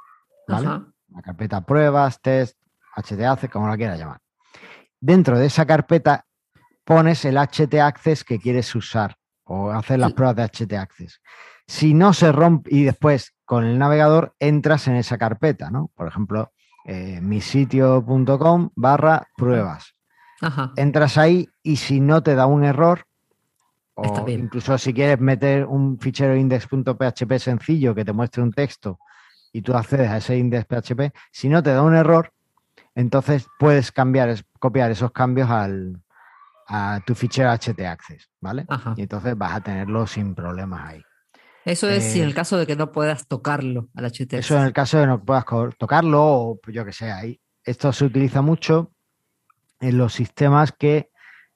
[0.46, 0.91] ¿vale?
[1.12, 2.58] Una carpeta pruebas, test,
[2.96, 4.20] HTAccess, como la quieras llamar.
[5.00, 6.24] Dentro de esa carpeta
[6.84, 11.20] pones el HT que quieres usar o hacer las pruebas de HT Access.
[11.66, 15.90] Si no se rompe y después con el navegador entras en esa carpeta, ¿no?
[15.94, 16.52] Por ejemplo,
[16.84, 19.94] eh, misitio.com barra pruebas.
[20.76, 23.04] Entras ahí y si no te da un error,
[23.94, 28.98] o incluso si quieres meter un fichero index.php sencillo que te muestre un texto
[29.52, 32.32] y tú accedes a ese index.php, si no te da un error,
[32.94, 36.02] entonces puedes cambiar, copiar esos cambios al,
[36.66, 37.80] a tu fichero HT
[38.40, 38.66] ¿vale?
[38.96, 41.02] Y entonces vas a tenerlo sin problemas ahí.
[41.64, 44.34] Eso es si en el eh, caso de que no puedas tocarlo al HT.
[44.34, 45.44] Eso en el caso de que no puedas
[45.78, 47.40] tocarlo o yo que sé, ahí.
[47.62, 48.92] Esto se utiliza mucho
[49.80, 51.10] en los sistemas que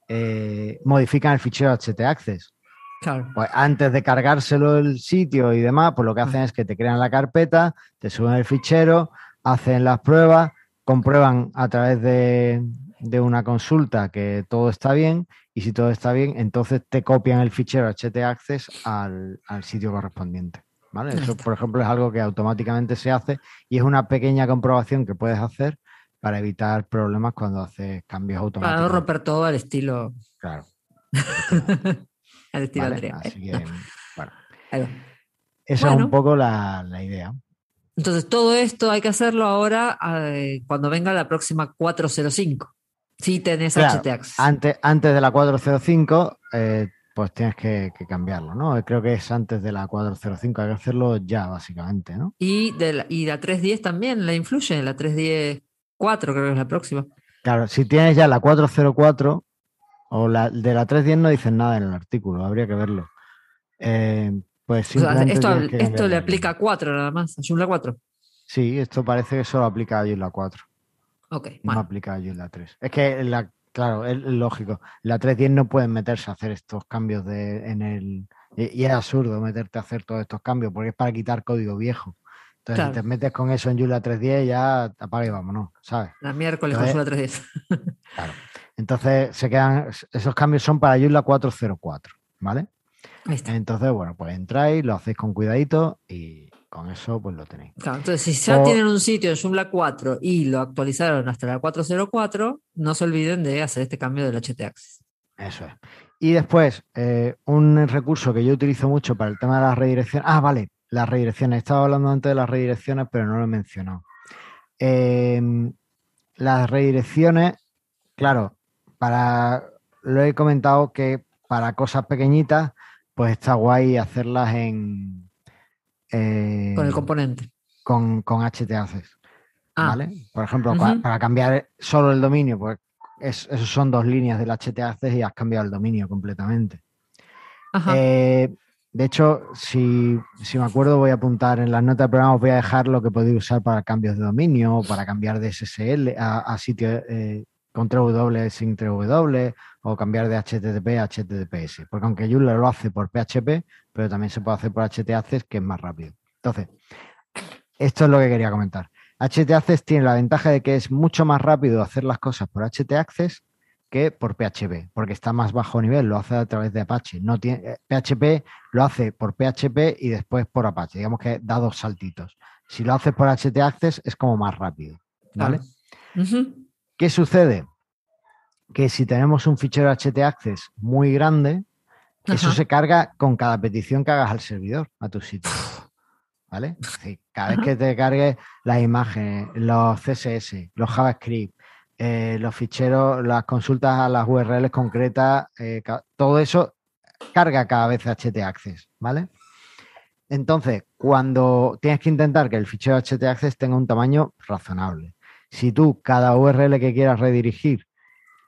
[0.08, 2.54] eh, modifican el fichero HT Access.
[3.00, 3.30] Claro.
[3.34, 6.76] Pues antes de cargárselo el sitio y demás, pues lo que hacen es que te
[6.76, 9.10] crean la carpeta, te suben el fichero,
[9.44, 10.52] hacen las pruebas,
[10.84, 12.62] comprueban a través de,
[13.00, 17.40] de una consulta que todo está bien y si todo está bien, entonces te copian
[17.40, 20.62] el fichero htaccess al, al sitio correspondiente.
[20.92, 21.14] ¿vale?
[21.14, 25.14] Eso, por ejemplo, es algo que automáticamente se hace y es una pequeña comprobación que
[25.14, 25.78] puedes hacer
[26.20, 28.74] para evitar problemas cuando haces cambios automáticos.
[28.74, 30.14] Para no romper todo al estilo.
[30.38, 30.64] Claro.
[32.52, 33.20] al estilo Andrea.
[33.24, 33.64] Así que,
[34.16, 34.32] bueno.
[35.64, 37.32] Esa es un poco la, la idea.
[37.96, 39.98] Entonces, todo esto hay que hacerlo ahora
[40.34, 42.72] eh, cuando venga la próxima 405.
[43.18, 44.38] Si tenés HTAX.
[44.38, 48.84] Antes, antes de la 405, eh, pues tienes que, cambiarlo, ¿no?
[48.84, 52.34] Creo que es antes de la 405, hay que hacerlo ya, básicamente, ¿no?
[52.38, 55.62] Y, de la, y la 310 también la influye, la 310
[55.96, 57.06] 4 creo que es la próxima.
[57.42, 59.44] Claro, si tienes ya la 404
[60.10, 63.08] o la de la 310 no dicen nada en el artículo, habría que verlo.
[63.78, 64.32] Eh,
[64.64, 67.96] pues esto, le aplica a 4 nada más, a Joomla 4.
[68.46, 70.64] Sí, esto parece que solo aplica a Joomla 4.
[71.30, 71.48] Ok.
[71.62, 72.78] No aplica a Joomla 3.
[72.80, 74.80] Es que, la, claro, es lógico.
[75.02, 78.28] La 3.10 no pueden meterse a hacer estos cambios de, en el.
[78.56, 82.16] Y, es absurdo meterte a hacer todos estos cambios porque es para quitar código viejo.
[82.58, 86.10] Entonces, si te metes con eso en Joomla 3.10, ya apaga y vámonos, ¿sabes?
[86.20, 87.42] La miércoles con Joomla 3.10.
[88.14, 88.32] claro.
[88.76, 89.88] Entonces, se quedan.
[90.12, 92.66] Esos cambios son para Joomla 404, ¿vale?
[93.24, 97.72] Entonces, bueno, pues entráis, lo hacéis con cuidadito y con eso pues lo tenéis.
[97.78, 101.58] Claro, entonces si ya tienen un sitio en Joomla 4 y lo actualizaron hasta la
[101.58, 105.04] 404, no se olviden de hacer este cambio del HT Access.
[105.36, 105.72] Eso es.
[106.18, 110.26] Y después, eh, un recurso que yo utilizo mucho para el tema de las redirecciones.
[110.28, 111.58] Ah, vale, las redirecciones.
[111.58, 114.02] Estaba hablando antes de las redirecciones, pero no lo he mencionado.
[114.78, 115.72] Em,
[116.36, 117.54] las redirecciones,
[118.14, 118.55] claro,
[118.98, 119.64] para
[120.02, 122.72] lo he comentado que para cosas pequeñitas
[123.14, 125.30] pues está guay hacerlas en...
[126.12, 127.50] Eh, con el componente.
[127.82, 129.18] Con, con HTAccess.
[129.74, 129.88] Ah.
[129.88, 130.10] ¿Vale?
[130.32, 132.78] Por ejemplo, para, cambiar solo el dominio, pues
[133.20, 136.82] esos son dos líneas del HTAccess y has cambiado el dominio completamente.
[137.94, 138.54] Eh,
[138.92, 140.18] de hecho, si,
[140.54, 143.10] me acuerdo, voy a apuntar en las notas del programa, voy a dejar lo que
[143.10, 147.44] podéis usar para cambios de dominio o para cambiar de SSL a, sitio, eh,
[147.76, 151.86] control W sin W o cambiar de HTTP a HTTPS.
[151.90, 155.58] Porque aunque Joomla lo hace por PHP, pero también se puede hacer por HTAccess, que
[155.58, 156.14] es más rápido.
[156.42, 156.68] Entonces,
[157.78, 158.88] esto es lo que quería comentar.
[159.18, 163.42] HTAccess tiene la ventaja de que es mucho más rápido hacer las cosas por HTAccess
[163.90, 167.20] que por PHP, porque está más bajo nivel, lo hace a través de Apache.
[167.20, 170.98] No tiene, PHP eh, lo hace por PHP y después por Apache.
[170.98, 172.36] Digamos que da dos saltitos.
[172.68, 174.98] Si lo haces por HTAccess es como más rápido.
[175.34, 175.60] ¿Vale?
[176.96, 177.66] ¿Qué sucede?
[178.72, 181.64] Que si tenemos un fichero HTAccess muy grande,
[182.24, 185.50] eso se carga con cada petición que hagas al servidor, a tu sitio.
[186.48, 186.76] ¿Vale?
[187.32, 191.54] cada vez que te cargue las imágenes, los CSS, los JavaScript,
[191.98, 195.82] eh, los ficheros, las consultas a las URLs concretas, eh,
[196.16, 196.74] todo eso
[197.32, 199.28] carga cada vez HTAccess, ¿vale?
[200.28, 205.14] Entonces, cuando tienes que intentar que el fichero HTAccess tenga un tamaño razonable,
[205.50, 207.86] si tú cada URL que quieras redirigir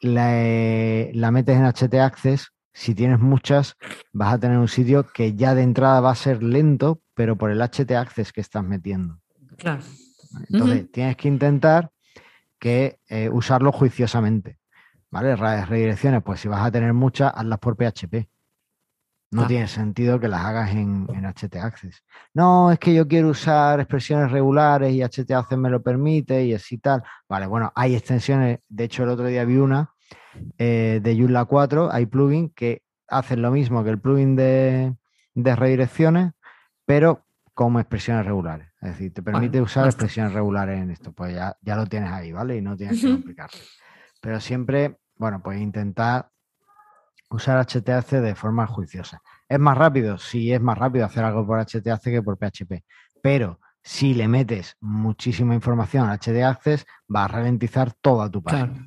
[0.01, 0.33] la,
[1.13, 3.77] la metes en htaccess, si tienes muchas,
[4.13, 7.51] vas a tener un sitio que ya de entrada va a ser lento, pero por
[7.51, 9.21] el htaccess que estás metiendo.
[9.57, 9.83] Claro.
[10.49, 11.91] Entonces, tienes que intentar
[12.59, 14.59] que eh, usarlo juiciosamente.
[15.11, 15.37] ¿Vale?
[15.37, 18.29] Redirecciones, pues si vas a tener muchas, hazlas por PHP.
[19.31, 22.03] No tiene sentido que las hagas en, en htaccess.
[22.33, 26.79] No, es que yo quiero usar expresiones regulares y htaccess me lo permite y así
[26.79, 27.03] tal.
[27.29, 28.61] Vale, bueno, hay extensiones.
[28.69, 29.93] De hecho, el otro día vi una
[30.57, 31.93] eh, de Joomla 4.
[31.93, 34.95] Hay plugins que hacen lo mismo que el plugin de,
[35.35, 36.33] redirecciones,
[36.87, 38.69] pero como expresiones regulares.
[38.81, 41.13] Es decir, te permite usar expresiones regulares en esto.
[41.13, 42.57] Pues ya, ya lo tienes ahí, ¿vale?
[42.57, 43.59] Y no tienes que complicarlo.
[44.21, 46.31] Pero siempre, bueno, pues intentar
[47.31, 49.23] usar HTAC de forma juiciosa.
[49.49, 50.19] ¿Es más rápido?
[50.19, 52.85] Sí, es más rápido hacer algo por HTAC que por PHP.
[53.23, 58.87] Pero si le metes muchísima información a HTAccess, va a ralentizar toda tu página.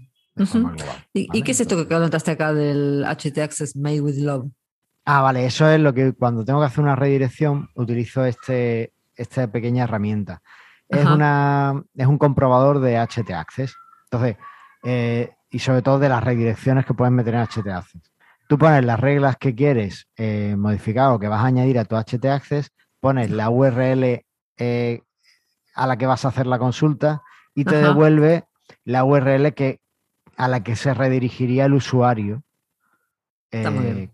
[1.13, 4.51] ¿Y, qué es esto que comentaste acá del HT Made with Love?
[5.05, 9.51] Ah, vale, eso es lo que cuando tengo que hacer una redirección utilizo este, esta
[9.51, 10.41] pequeña herramienta.
[10.87, 13.73] Es, una, es un comprobador de HT Access.
[14.11, 14.37] Entonces,
[14.83, 18.10] eh, y sobre todo de las redirecciones que puedes meter en HT Access.
[18.51, 21.95] Tú pones las reglas que quieres eh, modificar o que vas a añadir a tu
[21.95, 24.25] HT Access, pones la URL
[24.57, 25.03] eh,
[25.73, 27.21] a la que vas a hacer la consulta
[27.55, 28.43] y te devuelve
[28.83, 29.79] la URL que,
[30.35, 32.43] a la que se redirigiría el usuario
[33.51, 34.09] eh,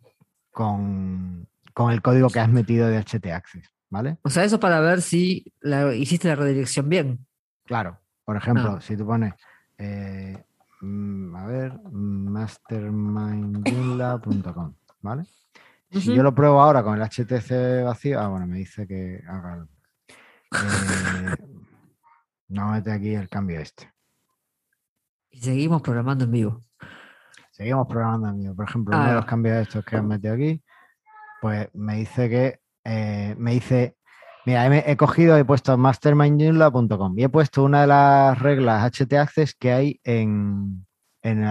[0.52, 1.48] con,
[1.90, 3.74] el código que has metido de HT Access.
[3.90, 4.20] ¿Vale?
[4.22, 5.52] O sea, eso para ver si
[5.96, 7.26] hiciste la redirección bien.
[7.66, 8.00] Claro.
[8.24, 8.82] Por ejemplo, ah.
[8.82, 9.34] si tú pones
[9.80, 10.36] Mm,
[10.82, 15.26] a ver, mastermindjoomla.com, ¿vale?
[15.90, 19.66] Si yo lo pruebo ahora con el HTC vacío, ah, bueno, me dice que haga.
[20.10, 21.36] Eh,
[22.50, 23.92] no mete aquí el cambio este.
[25.30, 26.66] Y seguimos programando en vivo.
[27.52, 28.56] Seguimos programando en vivo.
[28.56, 29.28] Por ejemplo, uno de los ah.
[29.28, 30.64] cambios estos que han metido aquí,
[31.42, 33.97] pues me dice que eh, me dice
[34.48, 39.14] Mira, he, cogido, he puesto mastermindjoomla.com y he puesto una de las reglas HT
[39.60, 40.88] que hay en,
[41.22, 41.44] en,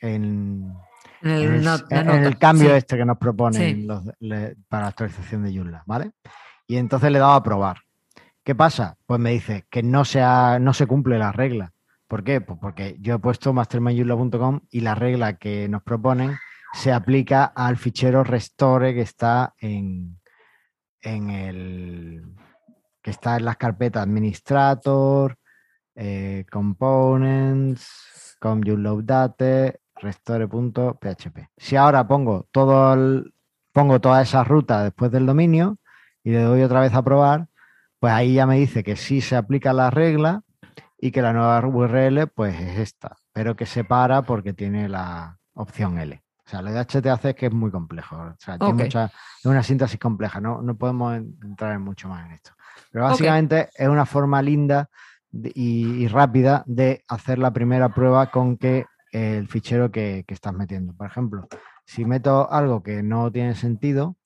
[0.00, 0.70] el,
[2.38, 3.84] cambio este que nos proponen
[4.68, 6.12] para la actualización de Joomla, ¿vale?
[6.68, 7.78] Y entonces le he dado a probar.
[8.44, 8.96] ¿Qué pasa?
[9.06, 10.20] Pues me dice que no se,
[10.60, 11.72] no se cumple la regla.
[12.06, 12.40] ¿Por qué?
[12.40, 16.38] Pues porque yo he puesto mastermindjoomla.com y la regla que nos proponen
[16.74, 20.19] se aplica al fichero restore que está en,
[21.02, 22.24] en el
[23.02, 25.36] que está en las carpetas administrator,
[25.94, 28.36] eh, components,
[29.02, 31.48] date, restore.php.
[31.56, 33.34] Si ahora pongo todo el,
[33.72, 35.78] pongo toda esa ruta después del dominio
[36.22, 37.48] y le doy otra vez a probar,
[37.98, 40.42] pues ahí ya me dice que sí se aplica la regla
[40.98, 45.38] y que la nueva URL pues es esta, pero que se para porque tiene la
[45.54, 46.22] opción L.
[46.50, 48.16] O sea, lo de HT es que es muy complejo.
[48.16, 52.26] O sea, tiene mucha, es una síntesis compleja, no, no podemos entrar en mucho más
[52.26, 52.50] en esto.
[52.90, 54.90] Pero básicamente es una forma linda
[55.30, 60.92] y, rápida de hacer la primera prueba con que el fichero que, estás metiendo.
[60.92, 61.46] Por ejemplo,
[61.84, 64.16] si meto algo que no tiene sentido,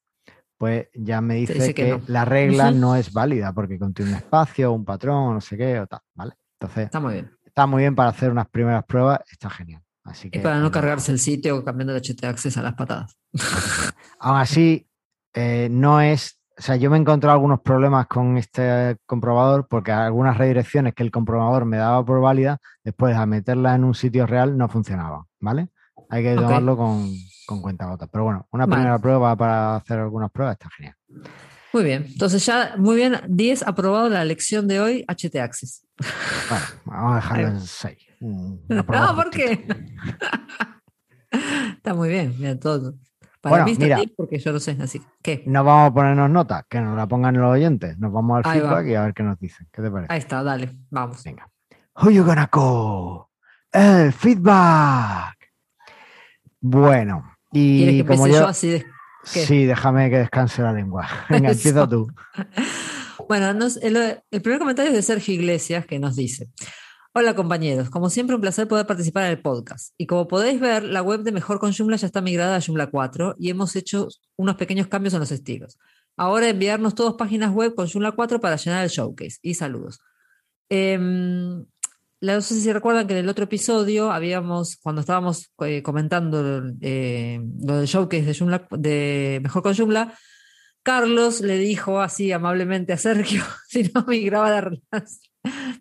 [0.57, 4.87] pues ya me dice, que, la regla no es válida porque contiene un espacio, un
[4.87, 6.33] patrón, no sé qué, o tal, ¿vale?
[6.59, 7.31] Entonces, está muy bien.
[7.45, 9.85] Está muy bien para hacer unas primeras pruebas, está genial
[10.31, 13.17] y para no cargarse el sitio cambiando el HT Access a las patadas.
[14.21, 14.87] Aún así,
[15.33, 16.41] eh, no es.
[16.57, 21.03] O sea, yo me he encontrado algunos problemas con este comprobador porque algunas redirecciones que
[21.03, 25.27] el comprobador me daba por válida, después a meterla en un sitio real no funcionaba,
[25.41, 25.71] ¿vale?
[26.11, 27.11] Hay que tomarlo con,
[27.61, 28.07] cuenta gota.
[28.07, 30.97] Pero bueno, una primera prueba para hacer algunas pruebas está genial.
[31.75, 35.85] Muy bien, entonces ya, muy bien, 10 aprobado la lección de hoy, HT Access.
[36.49, 37.99] Bueno, vamos a dejarlo en 6.
[38.21, 39.67] No, ¿por qué?
[41.77, 42.95] Está muy bien, mira, todo.
[43.41, 45.43] Para mí está mira, porque yo lo sé, así que.
[45.47, 47.99] No vamos a ponernos notas, que nos la pongan los oyentes.
[47.99, 49.67] Nos vamos al feedback y a ver qué nos dicen.
[49.73, 50.13] ¿Qué te parece?
[50.13, 51.25] Ahí está, dale, vamos.
[51.25, 51.51] Venga.
[51.97, 53.25] Gonna call?
[53.73, 55.37] El feedback.
[56.61, 58.94] Bueno, y que como yo, así de...
[59.25, 61.09] Sí, déjame que descanse la lengua.
[61.29, 62.09] Venga, empieza tú.
[63.29, 66.51] Bueno, el, primer comentario es de Sergio Iglesias que nos dice:
[67.13, 69.95] Hola compañeros, como siempre un placer poder participar en el podcast.
[69.97, 72.89] Y como podéis ver, la web de Mejor con Joomla ya está migrada a Joomla
[72.89, 75.79] 4 y hemos hecho unos pequeños cambios en los estilos.
[76.17, 79.39] Ahora enviarnos todas páginas web con Joomla 4 para llenar el showcase.
[79.43, 80.01] Y saludos.
[80.71, 80.99] Eh,
[82.21, 87.41] no sé si recuerdan que en el otro episodio habíamos, cuando estábamos eh, comentando eh,
[87.63, 90.15] lo del showcase de, de Mejor con Joomla,
[90.83, 95.05] Carlos le dijo así amablemente a Sergio si no migraba la,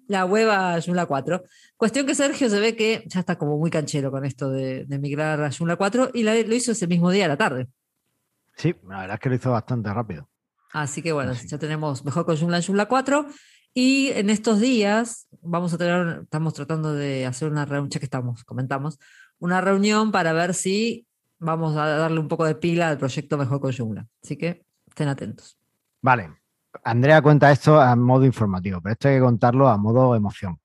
[0.08, 1.44] la web a Joomla 4.
[1.78, 5.42] Cuestión que Sergio se ve que ya está como muy canchero con esto de, migrar
[5.42, 7.68] a Joomla 4 y lo hizo ese mismo día a la tarde.
[8.56, 10.30] Sí, la verdad es que lo hizo bastante rápido.
[10.72, 13.28] Así que bueno, ya tenemos mejor con Joomla en Joomla 4
[13.74, 18.44] y en estos días vamos a tener, estamos tratando de hacer una reunión, que estamos,
[18.44, 19.00] comentamos,
[19.40, 21.08] una reunión para ver si
[21.40, 24.06] vamos a darle un poco de pila al proyecto Mejor con Joomla.
[24.24, 25.58] Así que estén atentos.
[26.02, 26.30] Vale.
[26.84, 30.60] Andrea cuenta esto a modo informativo, pero esto hay que contarlo a modo emoción.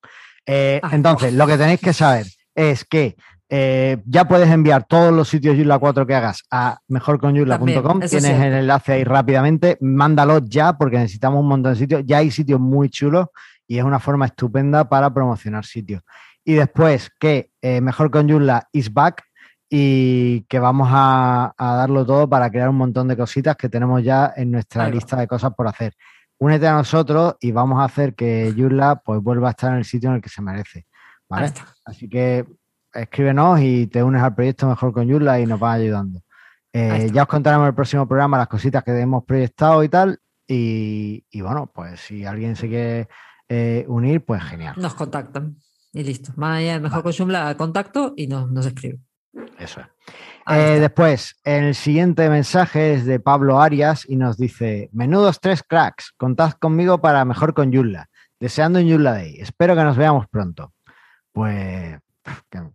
[0.46, 0.90] Eh, ah.
[0.92, 3.16] entonces, lo que tenéis que saber es que
[3.50, 8.00] eh, ya puedes enviar todos los sitios Yula 4 que hagas a mejorconyula.com.
[8.00, 9.78] Tienes el enlace ahí rápidamente.
[9.80, 12.02] Mándalo ya porque necesitamos un montón de sitios.
[12.04, 13.28] Ya hay sitios muy chulos
[13.66, 16.02] y es una forma estupenda para promocionar sitios.
[16.44, 18.28] Y después que eh, Mejor con
[18.72, 19.22] is back
[19.70, 24.32] y que vamos a, darlo todo para crear un montón de cositas que tenemos ya
[24.36, 25.94] en nuestra lista de cosas por hacer.
[26.38, 29.84] Únete a nosotros y vamos a hacer que Yula pues vuelva a estar en el
[29.84, 30.86] sitio en el que se merece.
[31.84, 32.46] Así que
[32.92, 36.20] escríbenos y te unes al proyecto mejor con Yula y nos vas ayudando.
[36.72, 40.20] Eh, ya os contaremos en el próximo programa las cositas que hemos proyectado y tal.
[40.46, 43.08] Y, bueno, pues si alguien se quiere
[43.48, 44.74] eh, unir, pues genial.
[44.78, 45.56] Nos contactan
[45.92, 46.32] y listo.
[46.36, 49.00] Más allá mejor con Joomla, contacto y nos, nos escribe.
[49.58, 49.86] Eso es.
[50.50, 56.12] Eh, después, el siguiente mensaje es de Pablo Arias y nos dice: Menudos tres cracks,
[56.16, 58.08] contad conmigo para mejor con Yula.
[58.40, 59.36] Deseando un Yula Day.
[59.40, 60.72] Espero que nos veamos pronto.
[61.32, 61.98] Pues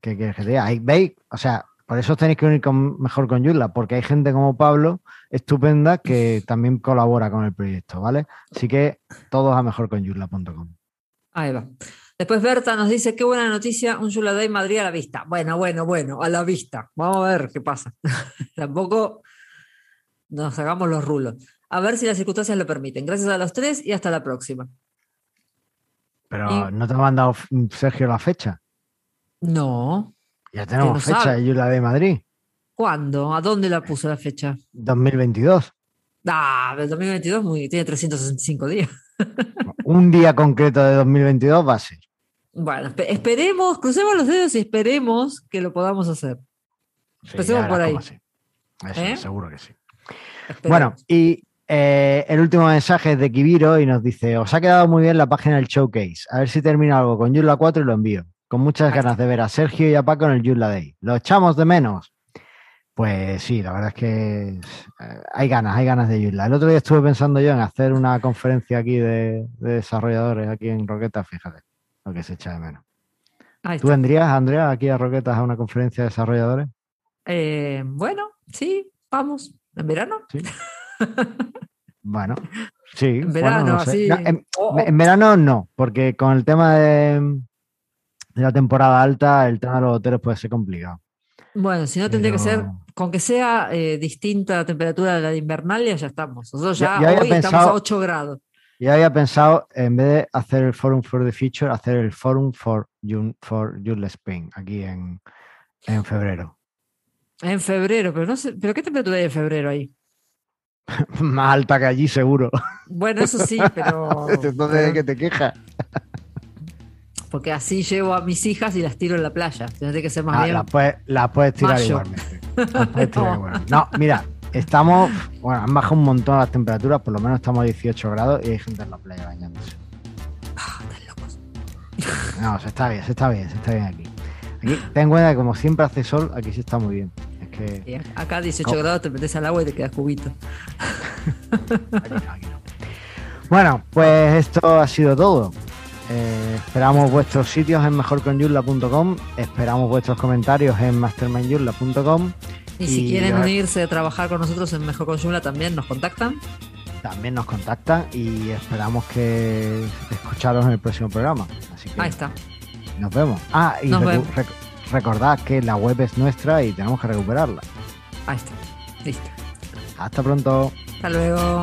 [0.02, 0.68] ¿Qué, quieres que diga?
[0.82, 1.14] ¿Veis?
[1.30, 2.62] O sea, por eso tenéis que unir
[3.00, 8.02] mejor con Yula, porque hay gente como Pablo, estupenda, que también colabora con el proyecto,
[8.02, 8.26] ¿vale?
[8.56, 10.76] Así que todos a mejorconyula.com.
[11.34, 11.68] Ahí va.
[12.18, 15.26] Después Berta nos dice, qué buena noticia, un Yula Day Madrid a la vista.
[15.28, 16.90] Bueno, bueno, bueno, a la vista.
[16.96, 17.94] Vamos a ver qué pasa.
[18.56, 19.24] Tampoco
[20.30, 21.36] nos hagamos los rulos.
[21.70, 23.06] A ver si las circunstancias lo permiten.
[23.06, 24.68] Gracias a los tres y hasta la próxima.
[26.30, 27.36] Pero no te ha mandado
[27.72, 28.63] Sergio la fecha.
[29.44, 30.16] No.
[30.54, 32.18] Ya tenemos fecha de la de Madrid.
[32.74, 33.34] ¿Cuándo?
[33.34, 34.58] ¿A dónde la puso la fecha?
[34.72, 35.74] 2022.
[36.26, 38.90] Ah, el 2022 muy, tiene 365 días.
[39.84, 41.98] Un día concreto de 2022 va a ser.
[42.54, 46.38] Bueno, esperemos, crucemos los dedos y esperemos que lo podamos hacer.
[47.24, 47.96] Empecemos por ahí.
[48.96, 49.18] ¿Eh?
[49.18, 49.74] seguro que sí.
[50.68, 54.88] Bueno, y eh, el último mensaje es de Kibiro y nos dice: Os ha quedado
[54.88, 56.24] muy bien la página del showcase.
[56.30, 59.26] A ver si termino algo con Yula 4 y lo envío con muchas ganas de
[59.26, 60.96] ver a Sergio y a Paco en el Yula Day.
[61.02, 62.14] ¿Lo echamos de menos?
[62.94, 66.46] Pues sí, la verdad es que eh, hay ganas, hay ganas de Yula.
[66.46, 70.88] El otro día estuve pensando yo en hacer una conferencia aquí de, desarrolladores aquí en
[70.88, 71.64] Roquetas, fíjate,
[72.06, 72.84] lo que se echa de menos.
[73.82, 76.68] ¿Tú vendrías, Andrea, aquí a Roquetas a una conferencia de desarrolladores?
[77.26, 79.56] Eh, bueno, sí, vamos.
[79.76, 80.18] ¿En verano?
[80.30, 80.44] Sí.
[82.04, 82.36] bueno,
[82.94, 83.08] sí.
[83.18, 83.80] En verano,
[84.78, 87.42] en verano no, porque con el tema de,
[88.34, 91.02] de la temporada alta, el tema de los hoteles puede ser complicado.
[91.56, 95.30] Bueno, si no tendría que ser, con que sea eh, distinta la temperatura de la
[95.30, 96.52] de invernalia, ya estamos.
[96.54, 98.40] Nosotros ya, hoy estamos a 8 grados.
[98.80, 102.52] Ya había pensado, en vez de hacer el Forum for the Future, hacer el Forum
[102.54, 102.90] for,
[103.40, 105.22] for Spain, aquí en,
[105.86, 106.58] en febrero.
[107.42, 109.94] En febrero, pero no sé, ¿pero qué temperatura hay en febrero ahí?
[111.20, 112.50] Más alta que allí, seguro.
[112.88, 114.28] Bueno, eso sí, pero.
[114.42, 115.54] Entonces, ¿de qué te quejas?
[117.34, 119.66] porque así llevo a mis hijas y las tiro en la playa.
[119.66, 120.54] Tiene que ser más ah, bien.
[121.08, 122.40] Las puedes, tirar igualmente.
[123.72, 123.90] no.
[123.98, 125.10] mira, estamos.
[125.42, 128.52] Bueno, han bajado un montón las temperaturas, por lo menos estamos a 18 grados y
[128.52, 129.72] hay gente en la playa bañándose.
[130.56, 131.40] Ah, están locos.
[132.40, 134.04] No, se está bien, se está bien, se está bien aquí.
[134.58, 137.12] Aquí, ten en cuenta que como siempre hace sol, aquí se está muy bien.
[137.42, 138.02] Es que...
[138.14, 140.32] acá 18 grados te metes al agua y te quedas cubito.
[143.50, 145.52] Bueno, pues esto ha sido todo.
[146.10, 152.32] Eh, esperamos vuestros sitios en mejorconyurla.com, esperamos vuestros comentarios en mastermindyurla.com.
[152.80, 156.36] Y, si quieren unirse a trabajar con nosotros en Mejor Con también nos contactan.
[157.02, 161.48] También nos contactan y esperamos que escucharos en el próximo programa.
[161.74, 162.32] Así que Ahí está.
[163.00, 163.40] Nos vemos.
[163.52, 163.92] Ah, y
[164.92, 167.62] recordad que la web es nuestra y tenemos que recuperarla.
[168.28, 168.52] Ahí está.
[169.04, 169.30] Listo.
[169.98, 170.72] Hasta pronto.
[170.96, 171.62] Hasta luego.